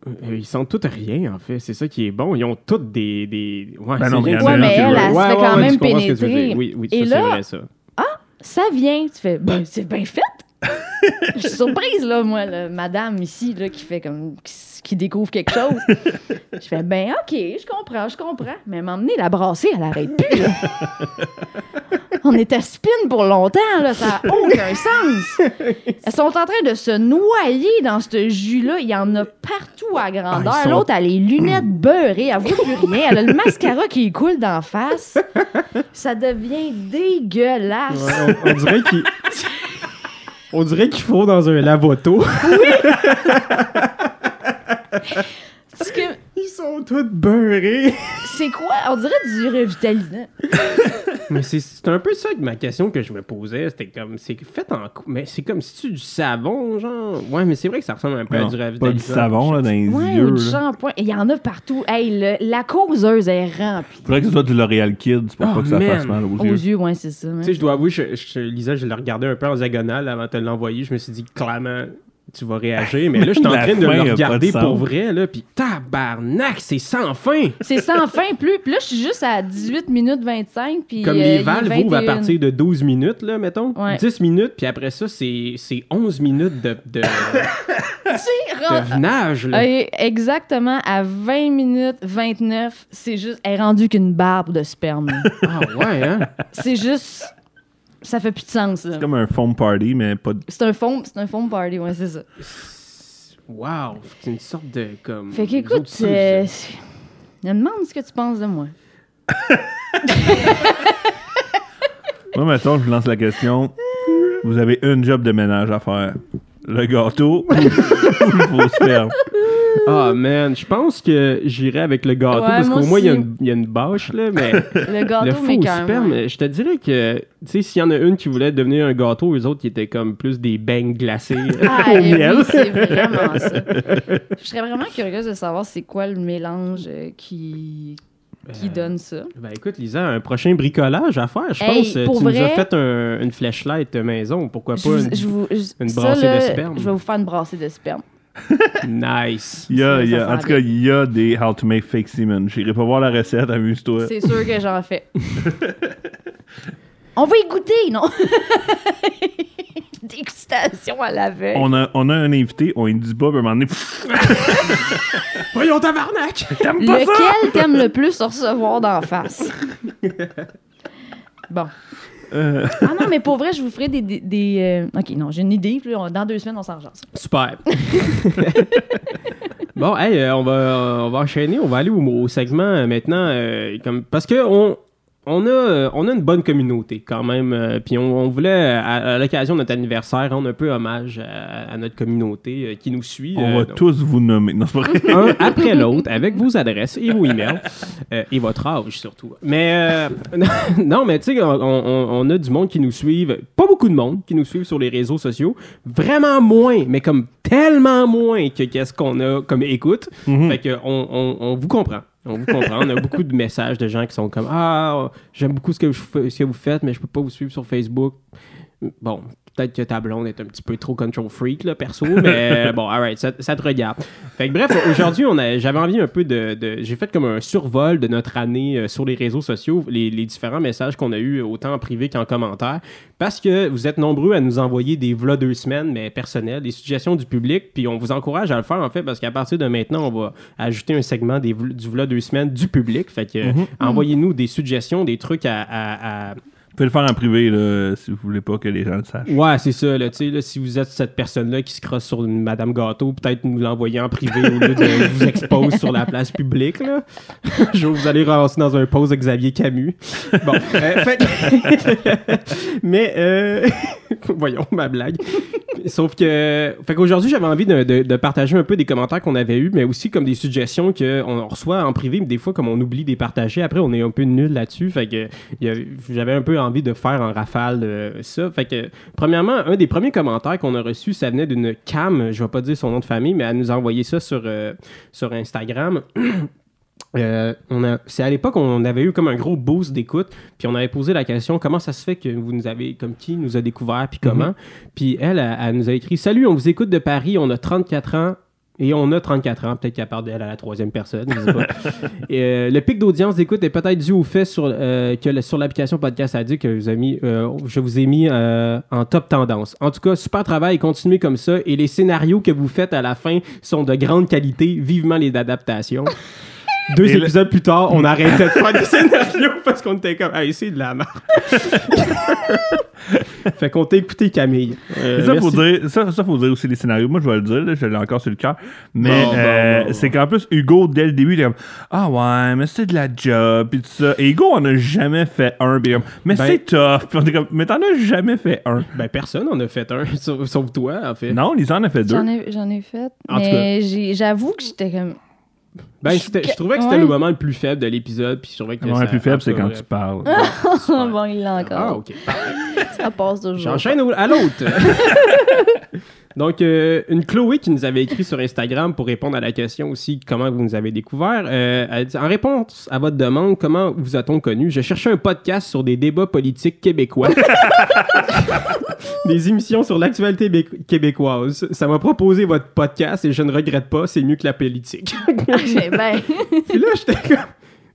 [0.07, 1.59] Euh, Ils sentent tous rien, en fait.
[1.59, 2.35] C'est ça qui est bon.
[2.35, 3.27] Ils ont toutes des.
[3.27, 3.75] des...
[3.79, 5.61] Ouais, Ben non, mais Ouais, mais elle, veut- elle se Ouais, fait ouais, quand ouais,
[5.63, 6.55] même pénétrer.
[6.57, 7.59] Oui, oui, Et ça, là- c'est vrai, ça.
[8.43, 10.23] Ça vient, tu fais, ben, c'est bien fait.
[11.37, 14.37] Je suis surprise, là, moi, là, madame ici, là, qui fait comme.
[14.43, 15.79] qui, qui découvre quelque chose.
[16.55, 18.57] Je fais, ben, OK, je comprends, je comprends.
[18.67, 20.49] Mais m'emmener la brasser, elle arrête plus, là.
[22.25, 25.41] On était spin pour longtemps, là, ça n'a aucun sens.
[26.05, 28.79] Elles sont en train de se noyer dans ce jus-là.
[28.81, 30.53] Il y en a partout à grandeur.
[30.57, 33.09] Ah, sont- L'autre, a les lunettes beurrées, elle voit plus rien.
[33.11, 35.17] Elle a le mascara qui coule d'en face.
[35.93, 38.03] Ça devient dégueulasse.
[38.03, 39.03] Ouais, on, on dirait qu'il.
[40.53, 42.25] On dirait qu'il faut dans un lavoto.
[45.79, 46.01] Parce que
[46.37, 47.95] Ils sont tous beurrés.
[48.37, 48.75] C'est quoi?
[48.91, 50.29] On dirait du revitalisant.
[51.31, 53.71] Mais c'est- c'est un peu ça que ma question que je me posais.
[53.71, 54.79] C'était comme, c'est fait en.
[55.07, 57.23] Mais c'est comme si tu du savon, genre?
[57.31, 58.93] Ouais, mais c'est vrai que ça ressemble un peu Non, à du pas ravitaillant.
[58.95, 60.27] du savon là, dans les Ouais, yeux.
[60.27, 60.91] ou du shampoing.
[60.97, 61.85] Il y en a partout.
[61.87, 64.03] Hey, le- la causeuse est remplie.
[64.05, 65.89] Faudrait que ce soit du L'Oréal Kids pour Oh, pas que ça man.
[65.89, 66.57] fasse mal aux Aux yeux.
[66.57, 67.29] yeux, ouais, c'est ça.
[67.29, 67.39] ouais.
[67.39, 70.09] Tu sais, je dois avouer, je, je, Lisa, je l'ai regardé un peu en diagonale
[70.09, 70.83] avant de l'envoyer.
[70.83, 71.85] Je me suis dit, clairement,
[72.33, 73.11] tu vas réagir.
[73.11, 75.27] Mais là, je suis en train de le regarder pour vrai, là.
[75.27, 77.49] Puis tabarnak, c'est sans fin.
[77.61, 78.59] C'est sans fin plus.
[78.63, 80.85] Puis là, je suis juste à 18 minutes 25.
[80.87, 82.15] Puis, Comme euh, les valves ouvrent à 21.
[82.15, 83.73] partir de 12 minutes, là, mettons.
[83.77, 83.97] Ouais.
[83.97, 89.47] 10 minutes, puis après ça, c'est c'est 11 minutes de, de, Tu sais, de venage,
[89.47, 89.63] là.
[89.63, 93.41] Euh, exactement à 20 minutes 29, c'est juste.
[93.43, 95.11] Elle est rendue qu'une barbe de sperme.
[95.43, 96.21] Ah ouais, hein?
[96.53, 97.25] c'est juste.
[98.03, 98.95] Ça fait plus de sens, là.
[98.95, 100.41] C'est comme un foam party, mais pas de.
[100.49, 102.23] C'est un foam, c'est un foam party, ouais, c'est ça.
[103.47, 105.33] Wow, c'est une sorte de comme.
[105.33, 106.47] Fait nous qu'écoute, autres, ça, euh,
[107.43, 108.67] je me demande ce que tu penses de moi.
[112.37, 113.73] Moi, mettons, je vous lance la question.
[114.45, 116.15] Vous avez une job de ménage à faire.
[116.73, 119.09] Le gâteau ou le faux sperme?
[119.87, 123.05] Ah man, je pense que j'irais avec le gâteau Ouais, parce qu'au moins il
[123.41, 125.85] y, y a une bâche là, mais Le le gâteau, faux mais quand même.
[125.85, 126.29] sperme, ouais.
[126.29, 128.93] je te dirais que tu sais s'il y en a une qui voulait devenir un
[128.93, 132.37] gâteau, les autres qui étaient comme plus des beignes glacés Ah, au eh miel.
[132.39, 133.49] oui, c'est vraiment ça.
[134.41, 137.95] Je serais vraiment curieuse de savoir c'est quoi le mélange euh, qui,
[138.53, 139.23] qui Euh, donne ça.
[139.37, 141.97] Ben écoute, Lisa, un prochain bricolage à faire, je Hey, pense.
[141.97, 145.27] euh, pour tu nous as vrai- fait un- une flashlight maison, pourquoi pas une- je
[145.27, 146.79] vous- je- une ça, brassée là, de sperme?
[146.79, 148.03] Je vais vous faire une brassée de sperme.
[148.89, 149.67] Nice.
[149.71, 151.37] Il y a, Ça, il y a- ça en tout cas, il y a des
[151.37, 152.49] How to Make Fake Semen.
[152.49, 154.07] J'irai pas voir la recette, amuse-toi.
[154.07, 155.05] C'est sûr que j'en fais.
[157.17, 158.03] On va y goûter, non?
[160.03, 161.57] Dégustation à la veille.
[161.59, 163.67] On a, on a un invité, on ne dit pas, puis à un moment donné,
[165.55, 166.47] Voyons tabarnak!
[166.59, 167.13] t'aimes pas ça?
[167.45, 169.51] Lequel t'aimes le plus recevoir d'en face?
[171.51, 171.67] Bon.
[172.33, 174.01] Euh, Ah non, mais pour vrai, je vous ferai des...
[174.03, 175.81] des, des, euh, OK, non, j'ai une idée.
[175.83, 176.79] puis Dans deux semaines, on s'en.
[177.15, 177.57] Super.
[179.77, 180.53] bon, hey, euh, on, va,
[181.07, 181.59] on va enchaîner.
[181.59, 183.27] On va aller au, au segment euh, maintenant.
[183.29, 184.77] euh, comme, parce que on,
[185.27, 187.53] on, a, euh, on a une bonne communauté quand même.
[187.53, 191.19] euh, Puis on, on voulait, à, à l'occasion de notre anniversaire, rendre un peu hommage
[191.19, 193.35] à, à notre communauté euh, qui nous suit.
[193.37, 194.55] on euh, va donc, tous vous nommer.
[194.55, 195.01] Non, pas vrai.
[195.13, 197.61] un après l'autre avec vos adresses et vos emails
[198.33, 199.35] et votre âge surtout.
[199.43, 200.09] Mais
[200.85, 203.89] non, mais tu sais, on, on- on a du monde qui nous suivent, pas beaucoup
[203.89, 205.55] de monde qui nous suivent sur les réseaux sociaux,
[205.85, 210.09] vraiment moins, mais comme tellement moins que qu'est-ce qu'on a comme écoute.
[210.25, 212.01] Fait que on, on- on vous comprend.
[212.25, 212.81] On vous comprend.
[212.81, 215.87] On a beaucoup de messages de gens qui sont comme Ah, j'aime beaucoup ce que,
[216.45, 218.15] vous faites, mais je peux pas vous suivre sur Facebook.
[219.01, 219.23] Bon,
[219.57, 222.89] peut-être que ta blonde est un petit peu trop control freak, là, perso, mais bon,
[222.89, 223.97] alright, ça, ça te regarde.
[224.39, 225.25] Fait que bref, aujourd'hui,
[225.59, 228.89] j'avais envie un peu de, de- j'ai fait comme un survol de notre année euh,
[228.89, 232.25] sur les réseaux sociaux, les, les différents messages qu'on a eus, autant en privé qu'en
[232.25, 232.81] commentaire,
[233.19, 236.71] parce que vous êtes nombreux à nous envoyer des vlogs deux semaines, mais personnels, des
[236.71, 239.59] suggestions du public, puis on vous encourage à le faire, en fait, parce qu'à partir
[239.59, 243.31] de maintenant, on va ajouter un segment des, du vlog deux semaines du public, fait
[243.31, 243.39] que
[243.81, 246.35] envoyez-nous des suggestions, des trucs à- à- à
[246.71, 249.05] Vous pouvez le faire en privé, là, si vous voulez pas que les gens le
[249.05, 249.29] sachent.
[249.29, 249.99] Ouais, c'est ça.
[249.99, 253.45] Là, là, si vous êtes cette personne-là qui se crosse sur une Madame Gâteau, peut-être
[253.45, 256.79] nous l'envoyer en privé au lieu de vous exposer sur la place publique.
[256.79, 257.05] Là.
[257.75, 259.97] Je vous aller ramasser dans un pause Xavier Camus.
[260.47, 261.19] Bon, euh, fait
[262.85, 263.69] Mais, euh,
[264.29, 265.17] voyons, ma blague.
[265.87, 269.59] Sauf que, fait qu'aujourd'hui, j'avais envie de, de- partager un peu des commentaires qu'on avait
[269.59, 272.81] eus, mais aussi comme des suggestions qu'on reçoit en privé, mais des fois, comme on
[272.81, 274.91] oublie de les partager, après, on est un peu nul là-dessus.
[274.91, 275.29] Fait que
[276.11, 278.51] j'avais un peu envie de faire en rafale euh, ça.
[278.51, 282.43] Fait que, premièrement, un des premiers commentaires qu'on a reçu, ça venait d'une Cam, je
[282.43, 284.75] vais pas dire son nom de famille, mais elle nous a envoyé ça sur, euh,
[285.13, 286.03] sur Instagram.
[287.17, 290.29] Euh, on a, c'est à l'époque on avait eu comme un gros boost d'écoute,
[290.59, 293.17] puis on avait posé la question comment ça se fait que vous nous avez comme
[293.17, 294.55] qui nous a découvert puis comment?
[294.95, 297.59] Puis elle, elle, elle nous a écrit salut, on vous écoute de Paris, on a
[297.59, 298.35] 34 ans.
[298.83, 301.53] Et on a 34 ans, peut-être qu'elle parle d'elle à la troisième personne, je sais
[301.53, 301.67] pas.
[302.31, 305.43] Et, euh, le pic d'audience d'écoute est peut-être dû au fait sur, euh, que le-
[305.43, 307.19] sur l'application Podcast Addict que vous avez mis,
[307.67, 309.77] je vous ai mis en top tendance.
[309.81, 311.59] En tout cas, super travail, continuez comme ça.
[311.67, 315.37] Et les scénarios que vous faites à la fin sont de grande qualité, vivement les
[315.37, 316.07] adaptations.
[316.97, 320.17] Deux Et le- épisodes plus tard, on arrêtait de faire des scénarios parce qu'on était
[320.17, 321.09] comme, hey, c'est de la merde.
[323.59, 324.77] fait qu'on t'a écouté, Camille.
[324.99, 327.09] Euh, ça, faut dire, ça, ça, faut dire aussi les scénarios.
[327.09, 328.57] Moi, je vais le dire, là, je l'ai encore sur le cœur.
[328.95, 329.93] Mais Bon, euh, bon, bon.
[329.93, 331.55] c'est qu'en plus, Hugo, dès le début, il est comme
[331.91, 334.15] Ah ouais, mais c'est de la job, puis tout ça.
[334.19, 337.09] Et Hugo en a jamais fait un, puis comme, mais Ben- c'est tough.
[337.09, 338.85] Puis on est comme, mais t'en as jamais fait un.
[338.97, 341.33] Ben, personne en a fait un, sauf, sauf toi, en fait.
[341.33, 342.17] Non, Lisa en a fait deux.
[342.51, 343.13] J'en ai, fait.
[343.29, 343.81] En mais
[344.15, 345.15] j'avoue que j'étais comme.
[346.03, 347.01] Ben, je trouvais que c'était Ouais.
[347.01, 349.21] le moment le plus faible de l'épisode, puis je trouvais que Le moment le plus
[349.21, 350.23] faible, c'est quand tu parles.
[350.89, 351.79] bon, il l'a encore.
[351.79, 352.13] Ah, ok.
[352.97, 353.59] Ça passe toujours.
[353.59, 354.65] J'enchaîne à l'autre.
[356.37, 359.91] Donc, euh, une Chloé qui nous avait écrit sur Instagram pour répondre à la question
[359.91, 361.43] aussi comment vous nous avez découvert.
[361.47, 364.71] euh, elle dit, en réponse à votre demande, comment vous a-t-on connu?
[364.71, 367.31] Je cherchais un podcast sur des débats politiques québécois.
[369.27, 371.67] des émissions sur l'actualité bé- québécoise.
[371.73, 375.15] Ça m'a proposé votre podcast et je ne regrette pas, c'est mieux que la politique.
[375.67, 376.21] J'ai ben.
[376.69, 377.39] Puis là, j'étais comme.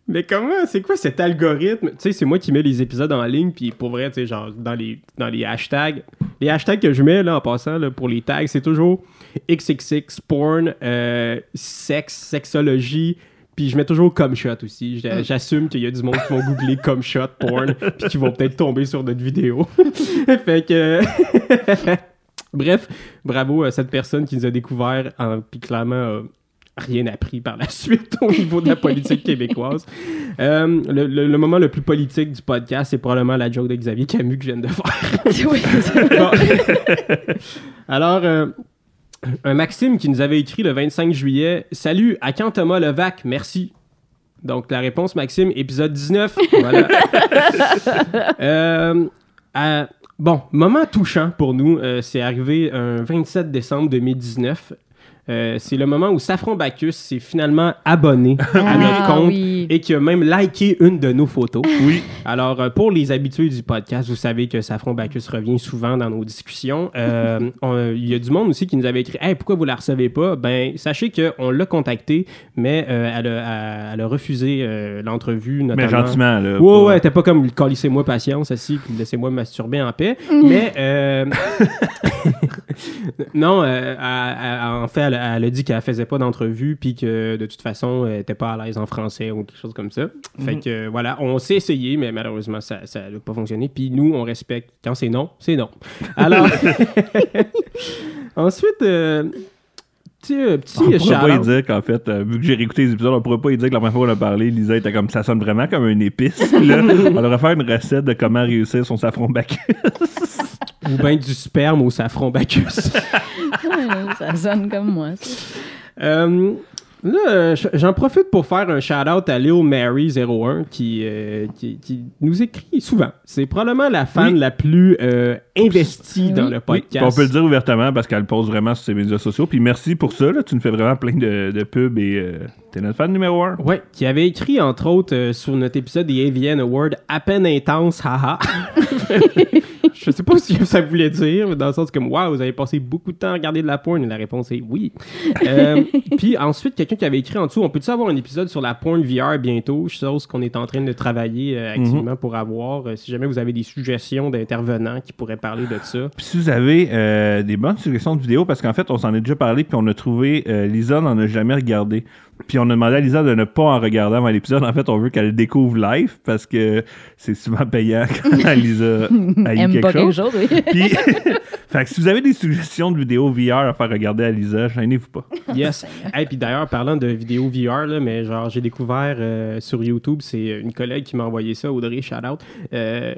[0.08, 1.89] Mais comment, c'est quoi cet algorithme?
[1.89, 4.28] Tu sais, c'est moi qui mets les épisodes en ligne, puis pour vrai, tu sais,
[4.28, 6.03] genre, dans les, dans les hashtags,
[6.39, 9.03] les hashtags que je mets, là, en passant, là, pour les tags, c'est toujours
[9.51, 13.18] XXX, porn, euh, sexe, sexologie,
[13.56, 14.99] puis je mets toujours comme shot aussi.
[14.99, 18.18] J'a- J'assume qu'il y a du monde qui vont googler comme shot, porn, puis qui
[18.18, 19.68] vont peut-être tomber sur notre vidéo.
[20.45, 21.01] fait que.
[22.53, 22.88] Bref,
[23.26, 26.22] bravo à cette personne qui nous a découvert, en- puis clairement a
[26.78, 29.86] rien appris par la suite au niveau de la politique québécoise.
[30.39, 33.76] Euh, le, le- le moment le plus politique du podcast, c'est probablement la joke de
[33.76, 34.86] Xavier Camus que je viens de faire.
[36.19, 36.32] Bon.
[37.88, 38.47] Alors, euh,
[39.43, 43.23] un Maxime qui nous avait écrit le 25 juillet Salut, à quand Thomas Levac?
[43.26, 43.73] Merci.
[44.43, 46.38] Donc, la réponse, Maxime, épisode 19.
[46.59, 46.88] Voilà.
[48.39, 49.05] Euh,
[49.53, 49.88] à-
[50.19, 54.73] bon, moment touchant pour nous, c'est arrivé un 27 décembre 2019.
[55.28, 59.65] Euh, c'est le moment où Safron Bacchus s'est finalement abonné à notre Ah, compte oui.
[59.69, 61.63] et qui a même liké une de nos photos.
[61.86, 62.03] Oui.
[62.26, 66.09] Alors, euh, pour les habitués du podcast, vous savez que Safron Bacchus revient souvent dans
[66.09, 66.91] nos discussions.
[66.95, 67.49] Euh,
[67.95, 70.09] Il y a du monde aussi qui nous avait écrit Hey, pourquoi vous la recevez
[70.09, 74.65] pas Ben, sachez qu'on l'a contactée, mais elle, a, elle a refusé
[75.03, 75.84] l'entrevue, notamment.
[75.84, 76.59] Mais gentiment, là.
[76.59, 80.17] Ouais, ouais, t'es pas comme calissez-moi patience, assis, laissez-moi me masturber en paix.
[80.32, 81.26] Mais, euh,
[83.34, 87.61] non, en fait, elle, elle a dit qu'elle faisait pas d'entrevue, puis que de toute
[87.61, 90.07] façon, elle était pas à l'aise en français ou quelque chose comme ça.
[90.39, 93.70] Fait que euh, voilà, on s'est essayé, mais malheureusement, ça n'a pas fonctionné.
[93.70, 94.72] Puis nous, on respecte.
[94.84, 95.70] Quand c'est non, c'est non.
[96.16, 96.47] Alors,
[98.36, 99.24] ensuite, euh,
[100.22, 102.86] petit, euh, petit On pourrait pas y dire qu'en fait, euh, vu que j'ai réécouté
[102.86, 104.76] les épisodes, on pourrait pas y dire que la première fois qu'on a parlé, Lisa
[104.76, 106.51] était comme ça sonne vraiment comme une épice.
[106.61, 109.57] Là, on aurait fait une recette de comment réussir son safron bac.
[110.88, 112.91] Ou bien du sperme au safron Bacchus.
[114.18, 115.10] Ça sonne comme moi.
[116.02, 116.54] Euh,
[117.06, 122.03] là, euh, j'en profite pour faire un shout-out à Lil Mary01 qui, euh, qui, qui
[122.22, 123.12] nous écrit souvent.
[123.24, 124.39] C'est probablement la fan Oui.
[124.39, 126.34] la plus euh, investie Oui.
[126.34, 127.06] dans le Oui, podcast.
[127.08, 129.45] on peut le dire ouvertement parce qu'elle pose vraiment sur ses médias sociaux.
[129.47, 130.32] Puis merci pour ça.
[130.32, 132.39] Là, tu nous fais vraiment plein de, de pubs et euh,
[132.72, 133.56] t'es notre fan numéro un.
[133.58, 138.01] Ouais, qui avait écrit entre autres sur notre épisode des AVN Awards à peine intense,
[138.06, 138.39] haha.
[139.93, 142.51] Je sais pas si ça voulait dire, mais dans le sens comme waouh, vous avez
[142.51, 144.91] passé beaucoup de temps à regarder de la porn et la réponse est oui.
[146.18, 148.74] Puis ensuite, quelqu'un qui avait écrit en dessous, on peut-tu avoir un épisode sur la
[148.74, 152.88] porn VR bientôt, chose qu'on est en train de travailler euh, activement pour avoir.
[152.88, 156.10] Euh, si jamais vous avez des suggestions d'intervenants qui pourraient parler de ça?
[156.16, 159.14] Puis si vous avez euh, des bonnes suggestions de vidéos, parce qu'en fait, on s'en
[159.14, 162.04] est déjà parlé, puis on a trouvé, Lisa n'en a jamais regardé.
[162.48, 164.64] Puis on a demandé à Lisa de ne pas en regarder avant l'épisode.
[164.64, 166.84] En fait, on veut qu'elle le découvre live, parce que
[167.18, 169.06] c'est souvent payant quand Lisa
[169.46, 170.34] haït Aime pas quelque quelque chose.
[170.36, 170.62] oui.
[170.70, 170.90] Puis,
[171.70, 174.68] fait que si vous avez des suggestions de vidéos VR à faire regarder à Lisa,
[174.68, 175.26] gênez-vous pas.
[175.56, 175.86] Yes.
[176.18, 180.20] Et puis d'ailleurs, parlant de vidéos VR, là, mais genre, j'ai découvert euh, sur YouTube,
[180.22, 182.42] c'est une collègue qui m'a envoyé ça, Audrey, shout out.
[182.74, 183.16] euh,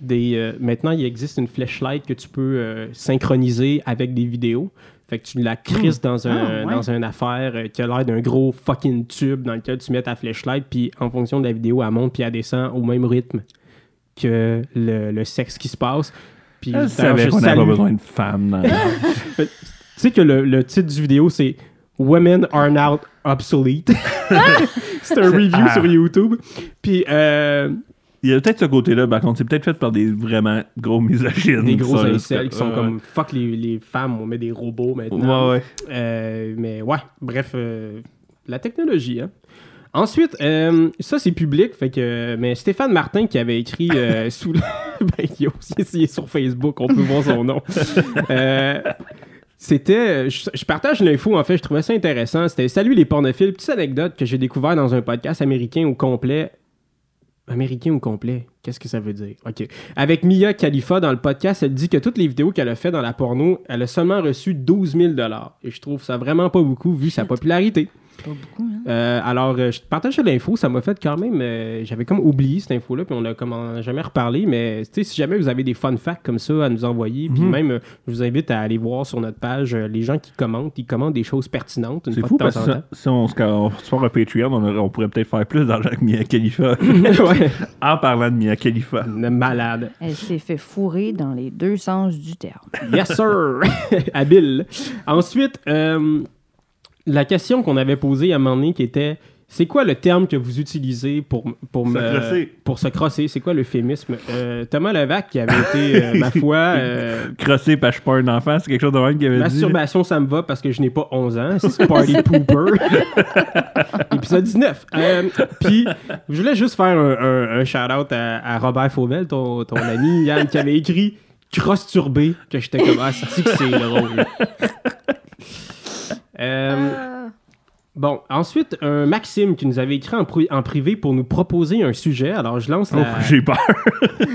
[0.00, 4.70] des, euh, maintenant, il existe une flashlight que tu peux euh, synchroniser avec des vidéos.
[5.08, 6.74] Fait que tu la crisses dans, un, Ah, ouais.
[6.74, 10.16] dans une affaire qui a l'air d'un gros fucking tube dans lequel tu mets ta
[10.16, 13.42] flashlight, puis en fonction de la vidéo, elle monte puis elle descend au même rythme
[14.20, 16.12] que le, le sexe qui se passe.
[16.60, 18.48] Puis Elle savait qu'on n'avait pas besoin de femmes.
[18.50, 18.62] dans-
[19.36, 19.46] tu
[19.96, 21.56] sais que le, le titre du vidéo, c'est
[21.98, 23.92] Women are now obsolete.
[25.02, 25.74] c'est un review Ah.
[25.74, 26.36] sur YouTube.
[26.82, 27.70] Puis, euh,
[28.24, 30.98] Il y a peut-être ce côté-là, par contre, c'est peut-être fait par des vraiment gros
[30.98, 31.66] misogynes.
[31.66, 32.74] Des gros ça, incels qui sont ouais.
[32.74, 35.50] comme fuck les, les femmes, on met des robots maintenant.
[35.50, 35.62] Ouais, ouais.
[35.90, 38.00] Euh, mais ouais, bref, euh,
[38.46, 39.20] la technologie.
[39.20, 39.30] Hein.
[39.92, 43.90] Ensuite, euh, ça c'est public, fait que mais Stéphane Martin qui avait écrit
[44.30, 44.60] sous le...
[45.00, 47.60] ben, il, est aussi- il est sur Facebook, on peut voir son nom.
[49.58, 52.48] C'était, je, je partage l'info en fait, je trouvais ça intéressant.
[52.48, 56.52] C'était salut les pornophiles, petite anecdote que j'ai découvert dans un podcast américain au complet.
[57.46, 59.36] Américain au complet, qu'est-ce que ça veut dire?
[59.46, 59.66] Ok,
[59.96, 62.90] avec Mia Khalifa dans le podcast, elle dit que toutes les vidéos qu'elle a fait
[62.90, 65.58] dans la porno, elle a seulement reçu 12 000 dollars.
[65.62, 67.88] Et je trouve ça vraiment pas beaucoup vu sa popularité.
[68.22, 68.80] Pas beaucoup, hein?
[68.88, 71.40] Euh, alors, euh, je te partage l'info, ça m'a fait quand même.
[71.40, 74.46] euh, J'avais comme oublié cette info-là, puis on a comme on a jamais reparlé.
[74.46, 77.28] Mais tu sais, si jamais vous avez des fun facts comme ça à nous envoyer,
[77.28, 77.50] puis Mhm.
[77.50, 80.32] même, euh, je vous invite à aller voir sur notre page euh, les gens qui
[80.32, 80.78] commentent.
[80.78, 83.34] Ils commentent des choses pertinentes une C'est fois fou de parce que si on se,
[83.42, 86.76] on se un Patreon, on, aurait- on pourrait peut-être faire plus d'argent que Mia Khalifa.
[87.82, 89.04] en parlant de Mia Khalifa.
[89.04, 89.90] malade.
[90.00, 92.60] Elle s'est fait fourrer dans les deux sens du terme.
[92.92, 93.60] Yes, sir!
[94.14, 94.66] Habile.
[95.06, 96.22] Ensuite, euh,
[97.06, 100.26] la question qu'on avait posée à un moment donné qui était c'est quoi le terme
[100.26, 102.52] que vous utilisez pour, pour, Se me, crosser.
[102.64, 103.28] pour se crosser?
[103.28, 104.16] C'est quoi l'euphémisme?
[104.30, 108.24] Euh, Thomas Levac, qui avait été, euh, ma foi, euh, Crosser parce que je suis
[108.24, 109.42] pas un enfant, c'est quelque chose de même qu'il avait dit.
[109.42, 111.58] masturbation, ça me va parce que je n'ai pas 11 ans.
[111.58, 112.72] C'est Party Pooper.
[114.14, 114.86] Épisode 19.
[114.96, 115.22] Euh,
[115.60, 115.86] Puis,
[116.30, 120.24] je voulais juste faire un, un- un shout-out à, à Robert Fauvel, ton, ton ami
[120.24, 121.18] Yann, qui avait écrit
[121.56, 124.24] cross turbé, que j'étais comme, ah, c'est drôle?
[126.40, 127.10] Euh,
[127.96, 131.84] Bon, ensuite, un Maxime qui nous avait écrit en, pri- en privé pour nous proposer
[131.84, 132.32] un sujet.
[132.32, 133.20] Alors, je lance Oh, la...
[133.20, 133.56] J'ai peur.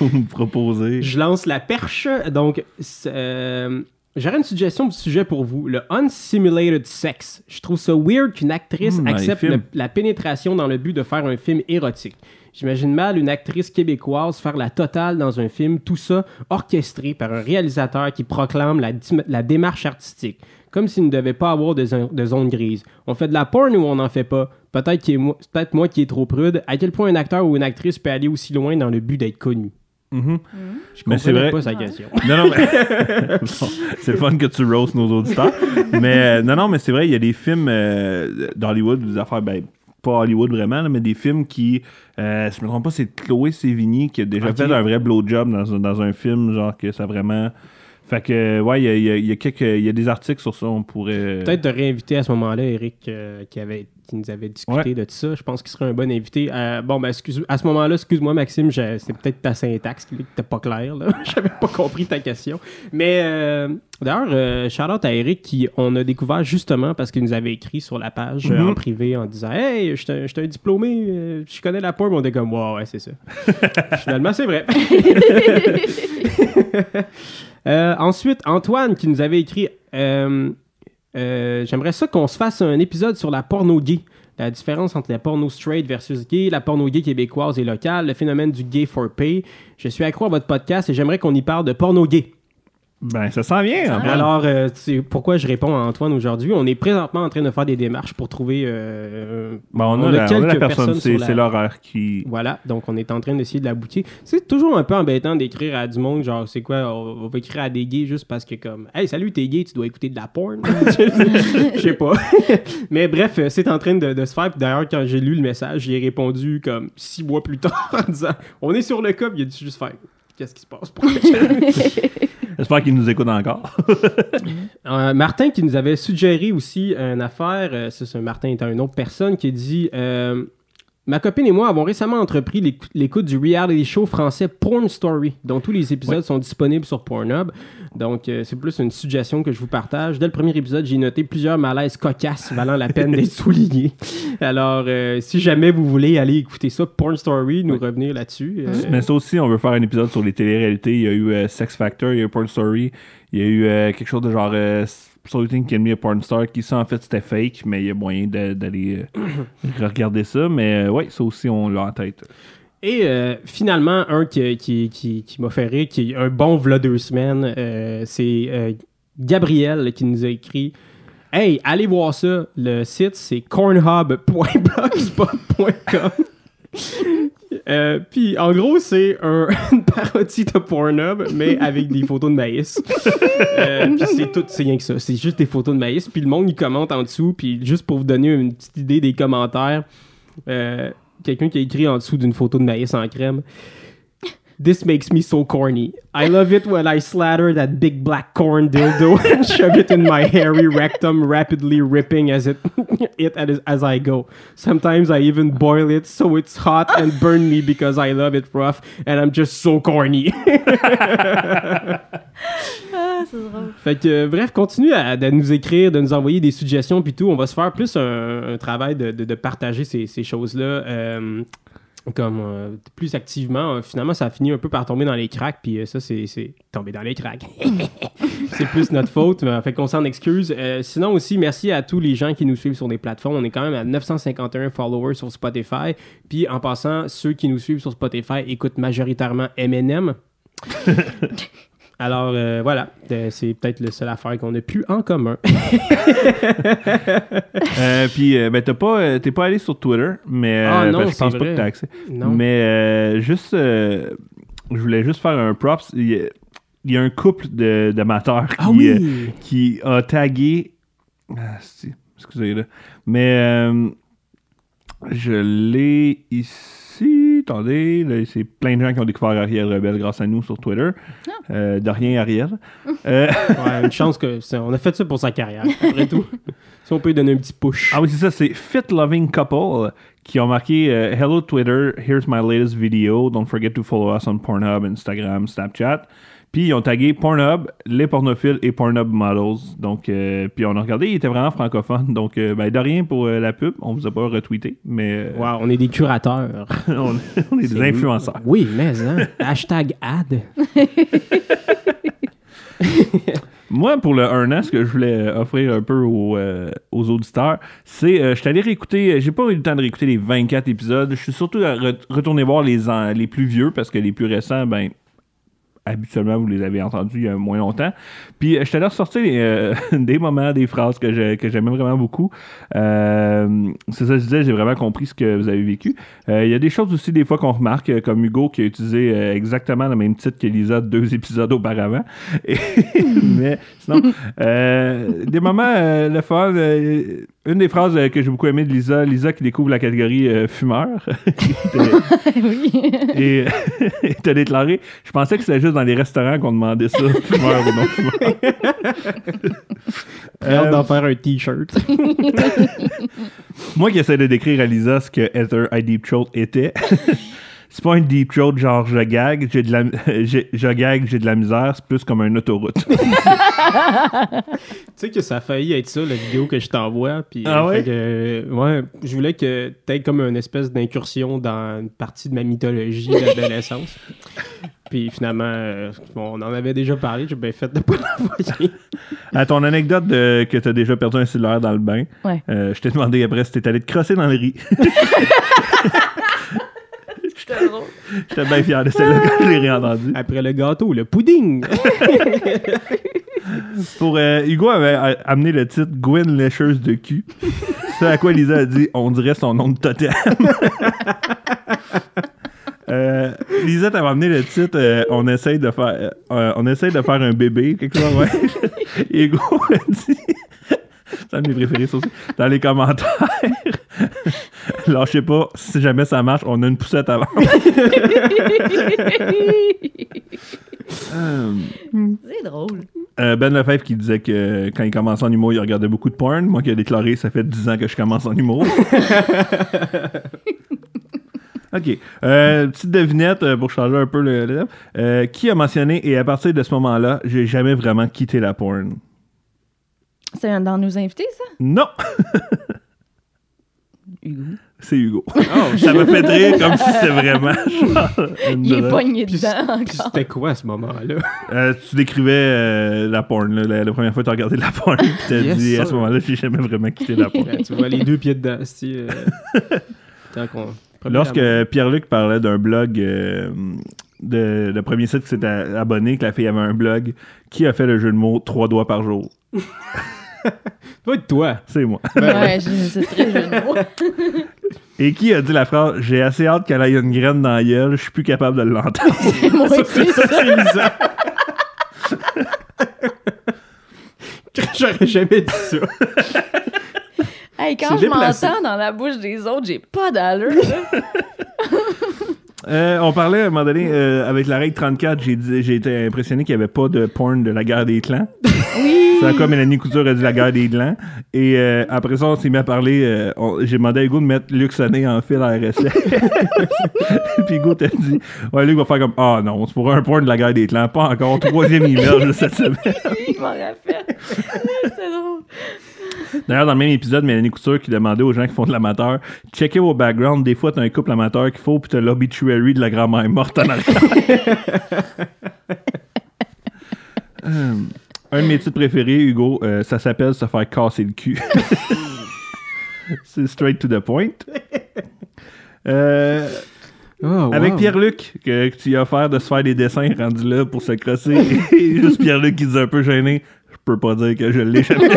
[0.00, 1.02] Vous me proposez.
[1.02, 2.06] Je lance la perche.
[2.30, 2.64] Donc,
[3.06, 3.82] euh,
[4.14, 5.66] j'aurais une suggestion de sujet pour vous.
[5.66, 7.42] Le unsimulated sex.
[7.48, 11.02] Je trouve ça weird qu'une actrice Hmm, accepte le- la pénétration dans le but de
[11.02, 12.16] faire un film érotique.
[12.52, 17.32] J'imagine mal une actrice québécoise faire la totale dans un film, tout ça orchestré par
[17.32, 20.40] un réalisateur qui proclame la démarche artistique,
[20.70, 22.82] comme s'il ne devait pas avoir de, zone- de zone grise.
[23.06, 24.50] On fait de la porn ou on n'en fait pas?
[24.72, 26.62] Peut-être qu'il est mo- c'est peut-être moi qui est trop prude.
[26.66, 29.16] À quel point un acteur ou une actrice peut aller aussi loin dans le but
[29.16, 29.70] d'être connu?
[30.10, 30.38] Mhm.
[30.94, 31.50] Je Mais c'est vrai.
[31.50, 32.06] pas sa question.
[32.26, 33.38] Non, non, mais.
[33.38, 33.46] Bon,
[34.00, 35.52] c'est le fun que tu roastes nos auditeurs.
[35.92, 39.18] mais euh, non, non, mais c'est vrai, il y a des films euh, d'Hollywood, des
[39.18, 39.64] affaires, ben,
[40.02, 41.82] pas Hollywood vraiment, là, mais des films qui.
[42.18, 44.98] Euh, si je me trompe pas, c'est Chloé Sévigny qui a déjà fait un vrai
[44.98, 47.50] blowjob dans, dans un film, genre que ça vraiment.
[48.08, 50.08] Fait que, ouais, il y a, y a- y a quelques- il y a des
[50.08, 51.40] articles sur ça, on pourrait.
[51.44, 55.04] Peut-être de réinviter à ce moment-là Eric euh, qui, avait, qui nous avait discuté de
[55.08, 55.34] ça.
[55.34, 56.48] Je pense qu'il serait un bon invité.
[56.50, 60.42] Euh, bon, ben, excuse, à ce moment-là, excuse-moi, Maxime, c'était peut-être ta syntaxe qui n'était
[60.42, 60.96] pas claire.
[60.96, 61.08] là.
[61.34, 62.58] J'avais pas compris ta question.
[62.92, 63.68] Mais euh,
[64.00, 67.82] d'ailleurs, euh, shout-out à Eric qui on a découvert justement parce qu'il nous avait écrit
[67.82, 68.68] sur la page euh, Mhm.
[68.70, 72.14] en privé en disant Hey, je suis un- diplômé, euh, je connais la porn.
[72.14, 73.10] On était comme Ouais, ouais, c'est ça.
[73.98, 74.64] Finalement, c'est vrai.
[77.66, 80.50] Euh, ensuite, Antoine qui nous avait écrit euh,
[81.16, 84.00] euh, J'aimerais ça qu'on se fasse un épisode sur la porno gay.
[84.38, 88.14] La différence entre la porno straight versus gay, la porno gay québécoise et locale, le
[88.14, 89.42] phénomène du gay for pay.
[89.76, 92.32] Je suis accro à votre podcast et j'aimerais qu'on y parle de porno gay.
[93.00, 94.08] Ben, ça sent bien, en fait.
[94.08, 96.50] Alors, euh, c'est pourquoi je réponds à Antoine aujourd'hui?
[96.52, 98.64] On est présentement en train de faire des démarches pour trouver.
[98.66, 101.28] euh, Ben, on, on a, a la, on a quelques la personne, personnes c'est sur
[101.28, 102.24] la- l'horaire qui.
[102.26, 104.02] voilà, donc on est en train d'essayer de l'aboutir.
[104.24, 107.38] C'est toujours un peu embêtant d'écrire à du monde, genre, c'est quoi, on, on va
[107.38, 110.08] écrire à des gays juste parce que, comme, hey, salut, t'es gay, tu dois écouter
[110.08, 110.60] de la porn.
[110.98, 112.14] Je sais pas.
[112.90, 114.50] Mais bref, euh, c'est en train de, de se faire.
[114.50, 118.10] Puis D'ailleurs, quand j'ai lu le message, j'ai répondu comme six mois plus tard en
[118.10, 119.92] disant, on est sur le puis il a dû juste faire,
[120.36, 121.04] qu'est-ce qui se passe pour
[122.58, 123.76] J'espère qu'il nous écoute encore.
[124.86, 128.94] Euh, Martin qui nous avait suggéré aussi une affaire, euh, c'est Martin étant une autre
[128.94, 130.46] personne qui dit euh,
[131.08, 135.32] Ma copine et moi avons récemment entrepris l'écou- l'écoute du reality show français Porn Story,
[135.42, 137.50] dont tous les épisodes sont disponibles sur Pornhub.
[137.96, 140.18] Donc, euh, c'est plus une suggestion que je vous partage.
[140.18, 143.92] Dès le premier épisode, j'ai noté plusieurs malaises cocasses valant la peine d'être soulignés.
[144.40, 148.66] Alors, euh, si jamais vous voulez aller écouter ça, Porn Story, nous revenir là-dessus.
[148.68, 150.92] euh, Mais ça aussi, on veut faire un épisode sur les téléréalités.
[150.94, 152.92] Il y a eu Sex Factor, il y a eu Porn Story,
[153.32, 153.46] il y a
[153.88, 154.52] eu quelque chose de genre
[155.28, 157.82] So You Think Can Be a Porn Star, qui ça en fait c'était fake, mais
[157.82, 159.20] il y a moyen d'aller euh,
[159.80, 160.48] regarder ça.
[160.48, 162.24] Mais euh, ouais, ça aussi, on l'a en tête.
[162.82, 166.56] Et euh, finalement, un qui, qui, qui, qui m'a fait rire, qui est un bon
[166.56, 168.72] v'là deux semaines, euh, c'est euh,
[169.18, 170.72] Gabriel qui nous a écrit
[171.32, 172.46] Hey, allez voir ça.
[172.56, 176.10] Le site, c'est cornhub.blogspot.com.
[177.68, 182.36] Euh, Puis en gros, c'est un, une parodie de Pornhub, mais avec des photos de
[182.36, 182.82] maïs.
[183.58, 184.98] Euh, puis c'est tout, c'est rien que ça.
[184.98, 186.08] C'est juste des photos de maïs.
[186.08, 187.34] Puis le monde, il commente en dessous.
[187.36, 189.84] Puis juste pour vous donner une petite idée des commentaires,
[190.48, 190.90] euh,
[191.24, 193.42] quelqu'un qui a écrit en dessous d'une photo de maïs en crème.
[194.60, 195.92] This makes me so corny.
[196.12, 200.02] I love it when I slather that big black corn dildo and shove it in
[200.02, 202.56] my hairy rectum, rapidly ripping as it
[203.18, 204.26] it as, as I go.
[204.56, 208.46] Sometimes I even boil it so it's hot and burn me because I love it
[208.52, 210.32] rough and I'm just so corny.
[212.94, 213.72] Ah, c'est drôle.
[213.76, 217.28] Fait que, bref, continue à, de nous écrire, de nous envoyer des suggestions, puis tout.
[217.28, 220.64] On va se faire plus un, un travail de, de- de partager ces, ces choses-là.
[220.64, 221.42] euh,
[222.14, 225.58] comme euh, plus activement, finalement, ça a fini un peu par tomber dans les cracks,
[225.62, 227.44] puis euh, ça, c'est c'est tomber dans les cracks.
[228.52, 230.54] c'est plus notre faute, fait qu'on s'en excuse.
[230.56, 233.36] Euh, sinon aussi, merci à tous les gens qui nous suivent sur des plateformes.
[233.36, 235.94] On est quand même à 951 followers sur Spotify.
[236.28, 240.14] Puis en passant, ceux qui nous suivent sur Spotify écoutent majoritairement M&M.
[242.00, 245.36] Alors euh, voilà, Euh, c'est peut-être le seul affaire qu'on a pu en commun.
[247.80, 251.16] Euh, puis, ben, t'as pas, t'es pas allé sur Twitter, mais Ah non, ben, je
[251.16, 251.88] pense pas que t'as accès.
[252.10, 252.28] Non.
[252.30, 254.06] Mais juste, je
[254.70, 255.90] voulais juste faire un props.
[255.94, 256.28] Il y a,
[256.84, 258.88] il y a un couple de- d'amateurs qui, Ah oui!
[258.88, 260.72] euh, qui a tagué.
[261.36, 262.62] Ah, si, excusez là.
[263.06, 263.70] Mais
[265.10, 267.27] je l'ai ici.
[267.48, 270.90] Attendez, c'est plein de gens qui ont découvert Ariel Rebelle grâce à nous sur Twitter.
[271.50, 272.50] Euh, de rien, Ariel.
[273.06, 276.26] Euh, Ouais, une chance que on a fait ça pour sa carrière, après tout.
[276.84, 277.92] si on peut lui donner un petit push.
[277.94, 279.92] Ah oui, c'est ça, c'est Fit Loving Couple
[280.24, 283.30] qui ont marqué euh, Hello Twitter, here's my latest video.
[283.30, 286.02] Don't forget to follow us on Pornhub, Instagram, Snapchat.
[286.50, 289.76] Puis ils ont tagué Pornhub, les pornophiles et Pornhub Models.
[289.78, 292.14] Donc, euh, puis on a regardé, il était vraiment francophone.
[292.14, 293.74] Donc, euh, ben, de rien pour euh, la pub.
[293.82, 296.66] On vous a pas retweeté, mais euh, Wow, on est des curateurs.
[296.88, 297.14] on,
[297.52, 298.40] on est des influenceurs.
[298.46, 299.26] Oui, mais hein.
[299.38, 300.40] Hashtag ad.
[303.70, 307.10] Moi, pour le 1 an, ce que je voulais offrir un peu aux, euh, aux
[307.10, 308.22] auditeurs, c'est.
[308.22, 309.20] euh, je suis allé réécouter.
[309.20, 311.10] J'ai pas eu le temps de réécouter les 24 épisodes.
[311.10, 312.78] Je suis surtout à re- retourner voir les,
[313.14, 314.88] les plus vieux parce que les plus récents, ben.
[315.88, 317.92] Habituellement, vous les avez entendus il y a moins longtemps.
[318.38, 322.30] Puis, euh, je allé ressortir euh, des moments, des phrases que j'aimais vraiment beaucoup.
[322.76, 325.96] Euh, c'est ça que je disais, j'ai vraiment compris ce que vous avez vécu.
[326.28, 329.10] Il y a des choses aussi, des fois, qu'on remarque, comme Hugo qui a utilisé
[329.30, 332.04] exactement le même titre que Lisa deux épisodes auparavant.
[333.22, 334.00] Mais sinon,
[334.38, 335.74] des moments,
[336.08, 336.52] le fun.
[337.48, 340.28] Une des phrases euh, que j'ai beaucoup aimé de Lisa, Lisa qui découvre la catégorie
[340.28, 340.86] euh, fumeur.
[342.36, 342.72] oui.
[343.14, 343.46] et
[344.22, 347.72] t'as déclaré, je pensais que c'était juste dans les restaurants qu'on demandait ça, fumeur ou
[347.74, 348.12] non fumeur.
[350.42, 351.74] J'ai hâte Euh, d'en faire un t-shirt.
[353.76, 356.74] Moi qui essaie de décrire à Lisa ce que Ether I Deep Throat était,
[357.70, 361.26] c'est pas un deep throat genre je gag, j'ai de la, je gag, j'ai de
[361.26, 362.74] la misère, c'est plus comme une autoroute.
[362.88, 362.94] tu
[364.96, 367.22] sais que ça a failli être ça, la vidéo que je t'envoie.
[367.28, 367.82] Puis, Ah ouais?
[367.84, 372.34] que, euh, ouais, je voulais que t'aies comme une espèce d'incursion dans une partie de
[372.34, 373.96] ma mythologie d'adolescence.
[374.90, 378.70] Puis finalement, euh, bon, on en avait déjà parlé, j'ai bien fait de pas l'envoyer.
[379.34, 382.42] À ton anecdote de, que t'as déjà perdu un cellulaire dans le bain, Ouais.
[382.48, 384.54] euh, je t'ai demandé après si t'étais allé te crosser dans le riz.
[388.28, 390.12] J'étais bien fier de celle-là quand je l'ai réentendu.
[390.14, 391.64] Après le gâteau, le pudding.
[393.98, 397.24] Pour euh, Hugo avait euh, amené le titre Gwen lécheuse de cul.
[397.98, 400.12] Ce à quoi Lisa a dit on dirait son nom de totem.
[402.90, 403.32] Euh,
[403.66, 407.32] Lisa t'avait amené le titre euh, on essaye de faire on essaye de faire un
[407.34, 408.28] bébé quelque chose ouais.
[409.10, 409.38] Hugo
[409.70, 410.16] a dit
[411.10, 412.08] c'est un de mes préférés ça aussi
[412.38, 413.28] dans les commentaires
[414.86, 417.26] alors je sais pas si jamais ça marche on a une poussette avant
[421.14, 421.52] Euh,
[422.26, 422.80] C'est drôle.
[423.20, 426.14] Euh, ben Lefebvre qui disait que quand il commençait en humour, il regardait beaucoup de
[426.14, 426.46] porn.
[426.46, 428.64] Moi qui ai déclaré, ça fait 10 ans que je commence en humour.
[431.76, 431.98] OK.
[432.24, 434.46] Euh, petite devinette euh, pour changer un peu le...
[434.46, 438.40] le- euh, qui a mentionné, et à partir de ce moment-là, j'ai jamais vraiment quitté
[438.40, 438.94] la porn?
[440.40, 441.44] C'est un dans nos invités, ça?
[441.60, 441.88] Non!
[444.28, 444.42] Hugo.
[444.80, 445.24] C'est Hugo.
[445.78, 447.52] ça me fait rire comme si c'était vraiment
[447.94, 448.10] genre,
[448.62, 449.86] Il est pogné dedans encore.
[450.12, 451.14] c'était quoi à ce moment-là?
[451.52, 454.56] Euh, tu décrivais euh, la porn, là, la, la première fois que tu as regardé
[454.56, 457.46] la porn, puis t'as Yes, dit à ce moment-là, j'ai jamais vraiment quitté la porn.
[457.66, 459.08] Tu vois les deux pieds dedans, c'est euh,
[460.34, 460.74] tant qu'on-
[461.10, 463.50] Lorsque Pierre-Luc parlait d'un blog, euh,
[464.20, 467.14] de, le premier site qui s'était abonné, que la fille avait un blog,
[467.50, 469.30] qui a fait le jeu de mots trois doigts par jour?
[471.04, 471.56] Toi, toi.
[471.66, 472.00] C'est moi.
[472.16, 473.50] Ouais, je- c'est très jeune.
[474.98, 477.64] Et qui a dit la phrase J'ai assez hâte qu'elle aille une graine dans la
[477.64, 479.14] gueule, je suis plus capable de l'entendre.
[479.54, 480.22] Moi, c'est ça.
[480.28, 480.92] C'est Lisa.
[484.78, 485.76] J'aurais jamais dit ça.
[487.58, 490.52] Hey, quand je m'entends dans la bouche des autres, j'ai pas d'allure.
[492.66, 496.42] Euh, on parlait à un moment donné, euh, avec la règle 34, j'ai été impressionné
[496.44, 498.26] qu'il n'y avait pas de porn de la guerre des clans.
[498.80, 498.94] Oui.
[499.20, 500.94] C'est comme Mélanie Couture a dit la guerre des clans.
[501.32, 503.02] Et euh, après ça, on s'est mis à parler.
[503.04, 503.32] euh,
[503.64, 505.90] j'ai demandé à Hugo de mettre Luc Sonné en fil à RSL.
[507.46, 508.20] Puis Hugo t'a dit
[508.52, 510.68] Ouais, Luc va faire comme Ah non, c'est pour un porn de la guerre des
[510.68, 510.86] clans.
[510.86, 511.40] Pas encore.
[511.40, 512.76] Troisième email de cette semaine.
[512.84, 514.16] Je m'en rappelle.
[514.84, 515.42] C'est drôle.
[516.48, 519.20] D'ailleurs, dans le même épisode, Mélanie Couture qui demandait aux gens qui font de l'amateur
[519.54, 520.44] checkez vos backgrounds.
[520.44, 523.58] Des fois, t'as un couple amateur qu'il faut, puis t'as l'obituary de la grand-mère morte
[523.58, 523.84] en arrière.
[527.44, 527.74] Euh,
[528.32, 531.38] un de mes titres préférés, Hugo, euh, ça s'appelle Se faire casser le cul.
[533.24, 534.32] C'est straight to the point.
[535.86, 536.46] Euh,
[537.22, 537.76] Oh, avec.
[537.76, 540.92] Pierre-Luc, que, que tu as offert de se faire des dessins rendus là pour se
[540.92, 541.34] crosser.
[541.72, 543.42] Et juste Pierre-Luc qui dit un peu gêné.
[543.72, 545.08] Je peux pas dire que je l'ai jamais.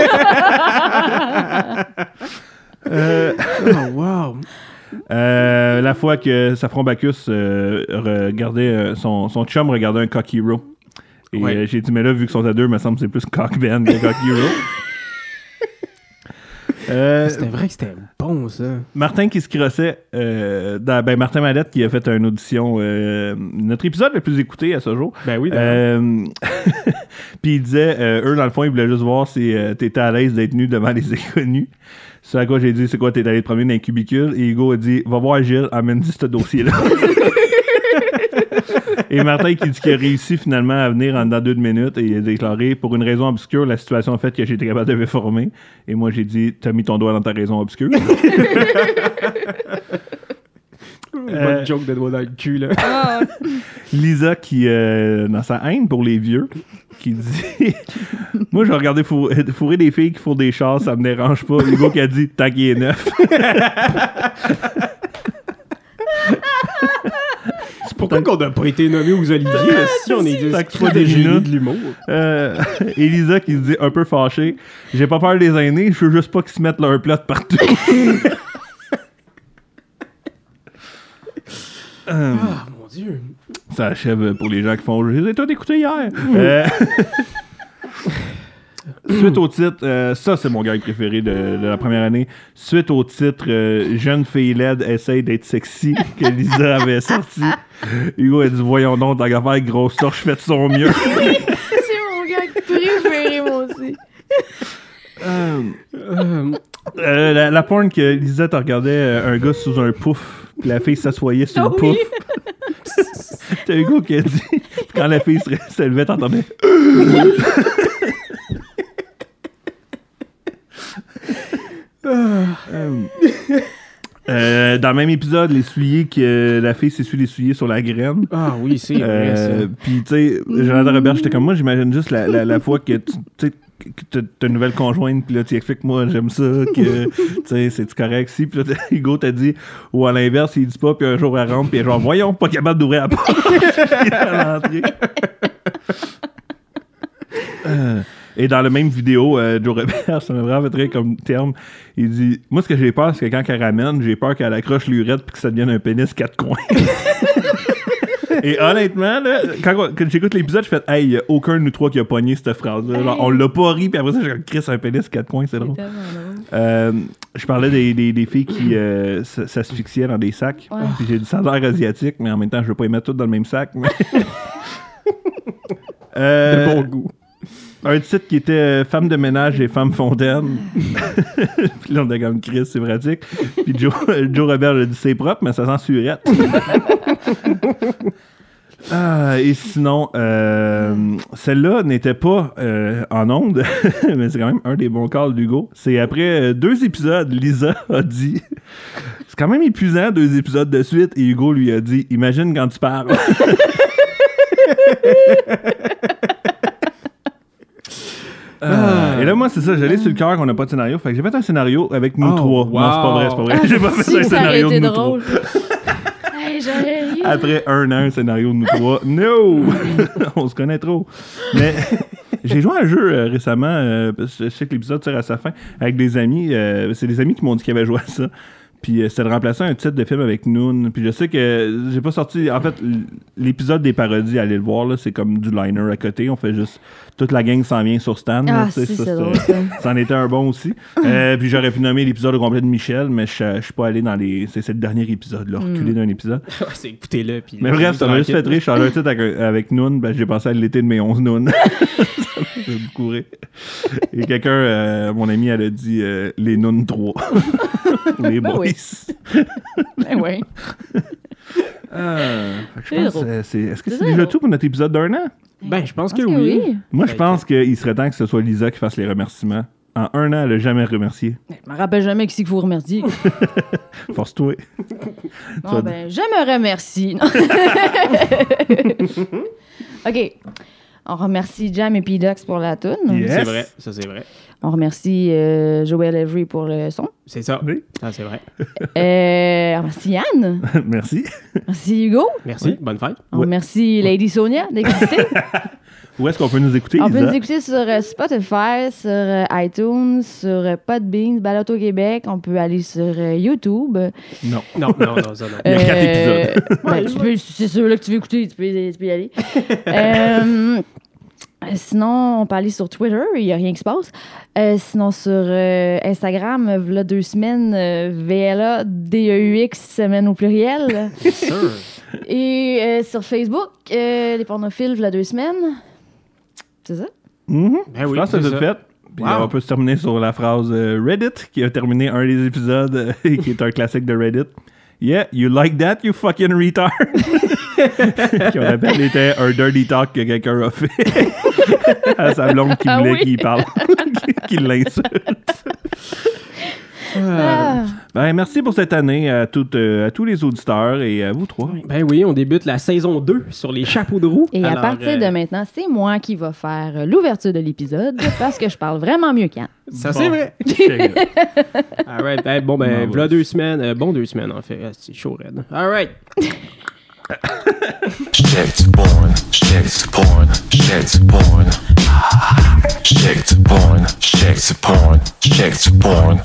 [2.90, 3.34] Euh,
[3.68, 4.38] Oh, wow.
[5.12, 10.64] euh, la fois que Safron Bacchus euh, regardait son, son chum regardait un Cock Hero.
[11.34, 11.66] Et Ouais.
[11.68, 13.26] j'ai dit, mais là, vu qu'ils sont à deux, il me semble que c'est plus
[13.26, 14.48] Cock Ben que Cock Hero.
[16.92, 18.64] Euh, C'était vrai que c'était bon, ça.
[18.96, 23.36] Martin qui se crossait, euh, dans- ben Martin Mallette qui a fait une audition, euh,
[23.38, 25.14] notre épisode le plus écouté à ce jour.
[25.26, 25.50] Ben oui,
[27.42, 30.34] Puis il disait, eux dans le fond, ils voulaient juste voir si t'étais à l'aise
[30.34, 31.68] d'être nu devant les inconnus.
[32.24, 34.34] C'est à quoi j'ai dit, c'est quoi, t'es allé te promener dans un cubicule?
[34.38, 36.72] Et Hugo a dit, va voir Gilles, amène-y ce dossier-là.
[39.10, 42.04] Et Martin qui dit qu'il a réussi finalement à venir en dans deux minutes et
[42.04, 44.96] il a déclaré pour une raison obscure, la situation a fait que été capable de
[44.96, 45.50] me former.
[45.88, 47.90] Et moi j'ai dit T'as mis ton doigt dans ta raison obscure.
[51.16, 52.70] euh, Bonne joke de doigt dans le cul, là.
[52.78, 53.20] Ah,
[53.94, 56.48] Lisa qui, euh, dans sa haine pour les vieux,
[57.00, 57.44] qui dit
[58.52, 61.44] Moi, je vais regarder four- fourrer des filles qui font des chars, ça me dérange
[61.46, 61.58] pas.
[61.66, 63.08] Hugo qui a dit Tant qu'il est neuf.
[68.02, 71.40] Pourquoi qu'on n'a pas été nommé aux Oliviers, là, si on est crée des génies
[71.42, 71.76] de l'humour?
[72.10, 72.58] Euh,
[72.98, 74.56] Elisa qui se dit un peu fâchée
[74.92, 77.58] J'ai pas peur des aînés, je veux juste pas qu'ils se mettent leur plot partout.
[82.10, 83.22] Euh, Ah, mon Dieu.
[83.78, 86.10] Ça achève pour les gens qui font Je les ai tous écoutés hier.
[86.36, 86.66] Euh,
[89.10, 92.28] Suite au titre, euh, ça c'est mon gag préféré de, de la première année.
[92.54, 97.42] Suite au titre euh, Jeune fille laide essaye d'être sexy que Lisa avait sorti.
[98.18, 100.92] Hugo a dit Voyons donc, tant qu'à faire grosse torche, fait de son mieux.
[101.16, 103.96] c'est mon gars préféré, moi aussi.
[105.26, 105.62] Euh,
[106.98, 110.96] Euh, la, la porn que Lisa te regardait un gars sous un pouf, la fille
[110.98, 111.96] s'assoyait sur le Ah oui.
[112.98, 113.56] pouf.
[113.68, 114.42] T'as Hugo qui a dit
[114.96, 115.40] quand la fille
[115.70, 116.44] se levait, t'entendais.
[122.06, 122.46] Euh,
[124.30, 127.82] euh, dans le même épisode, les souliers que la fille s'essuie les souliers sur la
[127.82, 128.26] graine.
[128.32, 129.04] ah oui, c'est vrai,
[129.36, 129.68] Euh, ça.
[129.84, 132.94] Puis, tu sais, Jonathan Robert, j'étais comme moi, j'imagine juste la, la, la fois que
[132.94, 136.44] tu sais, que t'as- une nouvelle conjointe, puis là, tu expliques, moi, j'aime ça,
[136.76, 137.12] que, tu
[137.46, 138.46] sais, c'est correct, si.
[138.46, 139.56] Puis là, Hugo t'a dit,
[139.92, 142.48] ou à l'inverse, il dit pas, puis un jour, elle rentre, puis genre, voyons, pas
[142.48, 143.32] capable d'ouvrir la porte.
[143.48, 144.82] Puis rentrée.
[147.66, 148.02] Euh,
[148.38, 151.54] Et dans la même vidéo, euh, Joe Robert, ça m'a vraiment fait rire comme terme.
[151.98, 154.54] Il dit Moi, ce que j'ai peur, c'est que quand elle ramène, j'ai peur qu'elle
[154.54, 156.58] accroche l'urette puis que ça devienne un pénis quatre coins.
[158.44, 161.92] Et honnêtement, là, quand, j'écoute l'épisode, je fais Hey, y a aucun de nous trois
[161.92, 163.04] qui a pogné cette phrase-là.
[163.04, 165.60] Genre, On l'a pas ri, puis après ça, j'ai Chris, un pénis quatre coins, c'est
[165.60, 165.76] drôle.
[166.54, 166.92] Euh,
[167.36, 170.68] je parlais des, des, des filles qui euh, s'asphyxiaient dans des sacs.
[170.72, 170.80] Ouais.
[170.98, 172.90] Puis j'ai dit ça a l'air asiatique, mais en même temps, je veux pas les
[172.90, 173.72] mettre toutes dans le même sac.
[173.76, 173.90] mais-
[176.18, 177.08] Euh, De bon goût.
[177.84, 180.58] Un titre qui était euh, Femme de ménage et Femme fontaine.
[181.82, 183.22] Puis là, on a comme Chris, c'est pratique.
[183.64, 183.94] Puis Joe,
[184.32, 186.22] Joe Robert a dit c'est propre, mais ça sent surette.
[188.90, 193.64] Ah, et sinon, euh, celle-là n'était pas euh, en onde,
[194.18, 195.70] mais c'est quand même un des bons calls d'Hugo.
[195.74, 198.42] C'est après euh, deux épisodes, Lisa a dit
[199.28, 202.70] C'est quand même épuisant, deux épisodes de suite, et Hugo lui a dit Imagine quand
[202.70, 203.16] tu parles.
[208.64, 210.98] Euh, et là, moi, c'est ça, j'allais sur le cœur qu'on n'a pas de scénario.
[211.00, 212.66] Fait que j'ai fait un scénario avec nous Oh, trois.
[212.66, 213.60] Non, c'est pas vrai, c'est pas vrai.
[213.68, 215.04] J'ai pas fait un scénario de nous trois.
[215.04, 215.22] drôle.
[216.40, 217.22] hey, j'aurais ri.
[217.24, 219.00] Après un an, un scénario de nous trois.
[219.06, 219.62] No!
[220.36, 221.08] On se connaît trop.
[221.56, 221.74] Mais
[222.44, 225.18] j'ai joué à un jeu euh, récemment, euh, parce que je sais que l'épisode tire
[225.18, 226.54] à sa fin, avec des amis.
[226.54, 228.28] euh, c'est des amis qui m'ont dit qu'ils avaient joué à ça.
[228.82, 230.90] Puis euh, c'était de remplacer un titre de film avec Noon.
[230.92, 232.50] Puis je sais que j'ai pas sorti.
[232.50, 232.74] En fait,
[233.38, 236.30] l'épisode des parodies, allez le voir, là, c'est comme du liner à côté.
[236.32, 236.80] On fait juste.
[237.18, 238.44] Toute la gang s'en vient sur Stan.
[238.48, 239.54] Ah, si, ça, c'est drôle, ça.
[239.82, 240.74] Ça en était un bon aussi.
[241.06, 244.02] Euh, puis j'aurais pu nommer l'épisode au complet de Michel, mais je suis pas allé
[244.02, 244.48] dans les.
[244.48, 245.74] C'est c'est le dernier épisode, là, Hmm.
[245.74, 246.42] reculé d'un épisode.
[246.74, 247.42] C'est écoutez-le.
[247.42, 248.60] puis- Mais bref, ça m'a juste fait rire.
[248.60, 249.92] Je suis un titre avec, avec Noon.
[249.98, 251.46] Ben, j'ai pensé à l'été de mes 11 Noon.
[252.68, 253.24] J'ai beaucoup rire.
[254.14, 257.14] Et quelqu'un, euh, mon ami, elle a dit euh, les Noon 3.
[258.20, 258.60] les Ben boys.
[258.66, 258.74] oui.
[259.98, 260.40] Ben ouais.
[261.92, 262.18] Ah,
[262.76, 263.28] fait que je C'est pense, drôle.
[263.28, 265.28] euh, c'est- Est-ce que C'est c'est déjà tout pour notre épisode d'un an?
[265.64, 266.78] Ben, je pense que oui.
[266.92, 269.08] Moi, Fait je que- pense qu'il serait temps que ce soit Lisa qui fasse les
[269.08, 269.66] remerciements.
[269.96, 271.38] En un an, elle n'a jamais remercié.
[271.50, 273.04] Je me rappelle jamais qui c'est qu'il faut remercier.
[274.16, 274.54] Force-toi.
[275.64, 277.18] Bon, ben, je me remercie.
[280.08, 280.32] OK.
[281.06, 282.96] On remercie Jam et P-Dux pour la toune.
[283.28, 284.24] C'est vrai, ça c'est vrai.
[284.64, 287.10] On remercie euh, Joel Every pour le son.
[287.26, 287.60] C'est ça.
[287.66, 287.84] Oui.
[288.02, 288.40] Ah, c'est vrai.
[288.98, 290.62] Euh, on remercie Yann.
[290.86, 291.24] Merci.
[291.68, 292.28] Merci Hugo.
[292.46, 292.78] Merci, Oui.
[292.82, 293.16] bonne fête.
[293.32, 293.46] On Ouais.
[293.46, 295.18] remercie Lady Sonia d'exister.
[296.20, 299.46] Où est-ce qu'on peut nous écouter, On peut nous écouter sur euh, Spotify, sur euh,
[299.54, 302.26] iTunes, sur euh, Podbean, Baloto Québec.
[302.28, 303.98] On peut aller sur YouTube.
[304.44, 304.62] Non.
[304.78, 305.58] Non, non, non, ça non.
[305.66, 306.80] Il y a quatre Euh, épisodes.
[306.84, 309.32] ben, c'est ceux-là que tu veux écouter, tu peux, tu peux y aller.
[311.64, 314.12] Euh, sinon, on peut aller sur Twitter, il n'y a rien qui se passe.
[314.58, 321.12] Euh, sinon, sur euh, Instagram, v'là deux semaines, euh, VLA, D-E-U-X, semaine au pluriel.
[321.32, 321.56] Sûr.
[322.28, 325.76] Et euh, sur Facebook, euh, les pornophiles, v'là deux semaines.
[326.84, 327.06] C'est ça?
[327.48, 327.78] Mhm.
[327.94, 328.78] Ben oui, je pense que c'est fait.
[329.16, 329.44] Puis Wow.
[329.44, 333.14] on peut se terminer sur la phrase euh, Reddit, qui a terminé un des épisodes
[333.26, 334.48] et qui est un classique de Reddit.
[335.02, 336.92] Yeah, you like that, you fucking retard?
[338.52, 341.34] on rappelle, était un dirty talk que quelqu'un a fait
[342.20, 343.20] à sa blonde qui Ah voulait oui.
[343.24, 343.64] qu'il parle,
[344.48, 345.02] qui l'insulte.
[347.18, 347.86] Ah.
[348.14, 351.46] Ben, merci pour cette année à, toutes, euh, à tous les auditeurs et à vous
[351.46, 351.70] trois.
[351.88, 354.48] Ben oui, on débute la saison 2 sur les chapeaux de roue.
[354.54, 358.20] Et à partir euh, de maintenant, c'est moi qui va faire euh, l'ouverture de l'épisode
[358.40, 359.68] parce que je parle vraiment mieux qu'Anne.
[359.92, 360.20] Ça, Bon.
[360.20, 360.54] c'est vrai.
[362.08, 362.44] All right.
[362.44, 363.82] Ben, bon, ben, Bon, voilà deux semaines.
[363.82, 364.80] euh, bon, deux semaines, en fait.
[364.86, 365.64] Ah, C'est chaud, raide.
[365.72, 366.10] All right.
[368.92, 369.34] Porn, porn,
[371.28, 371.68] porn.
[373.72, 374.00] Porn,
[374.82, 375.22] porn,
[376.02, 376.42] porn.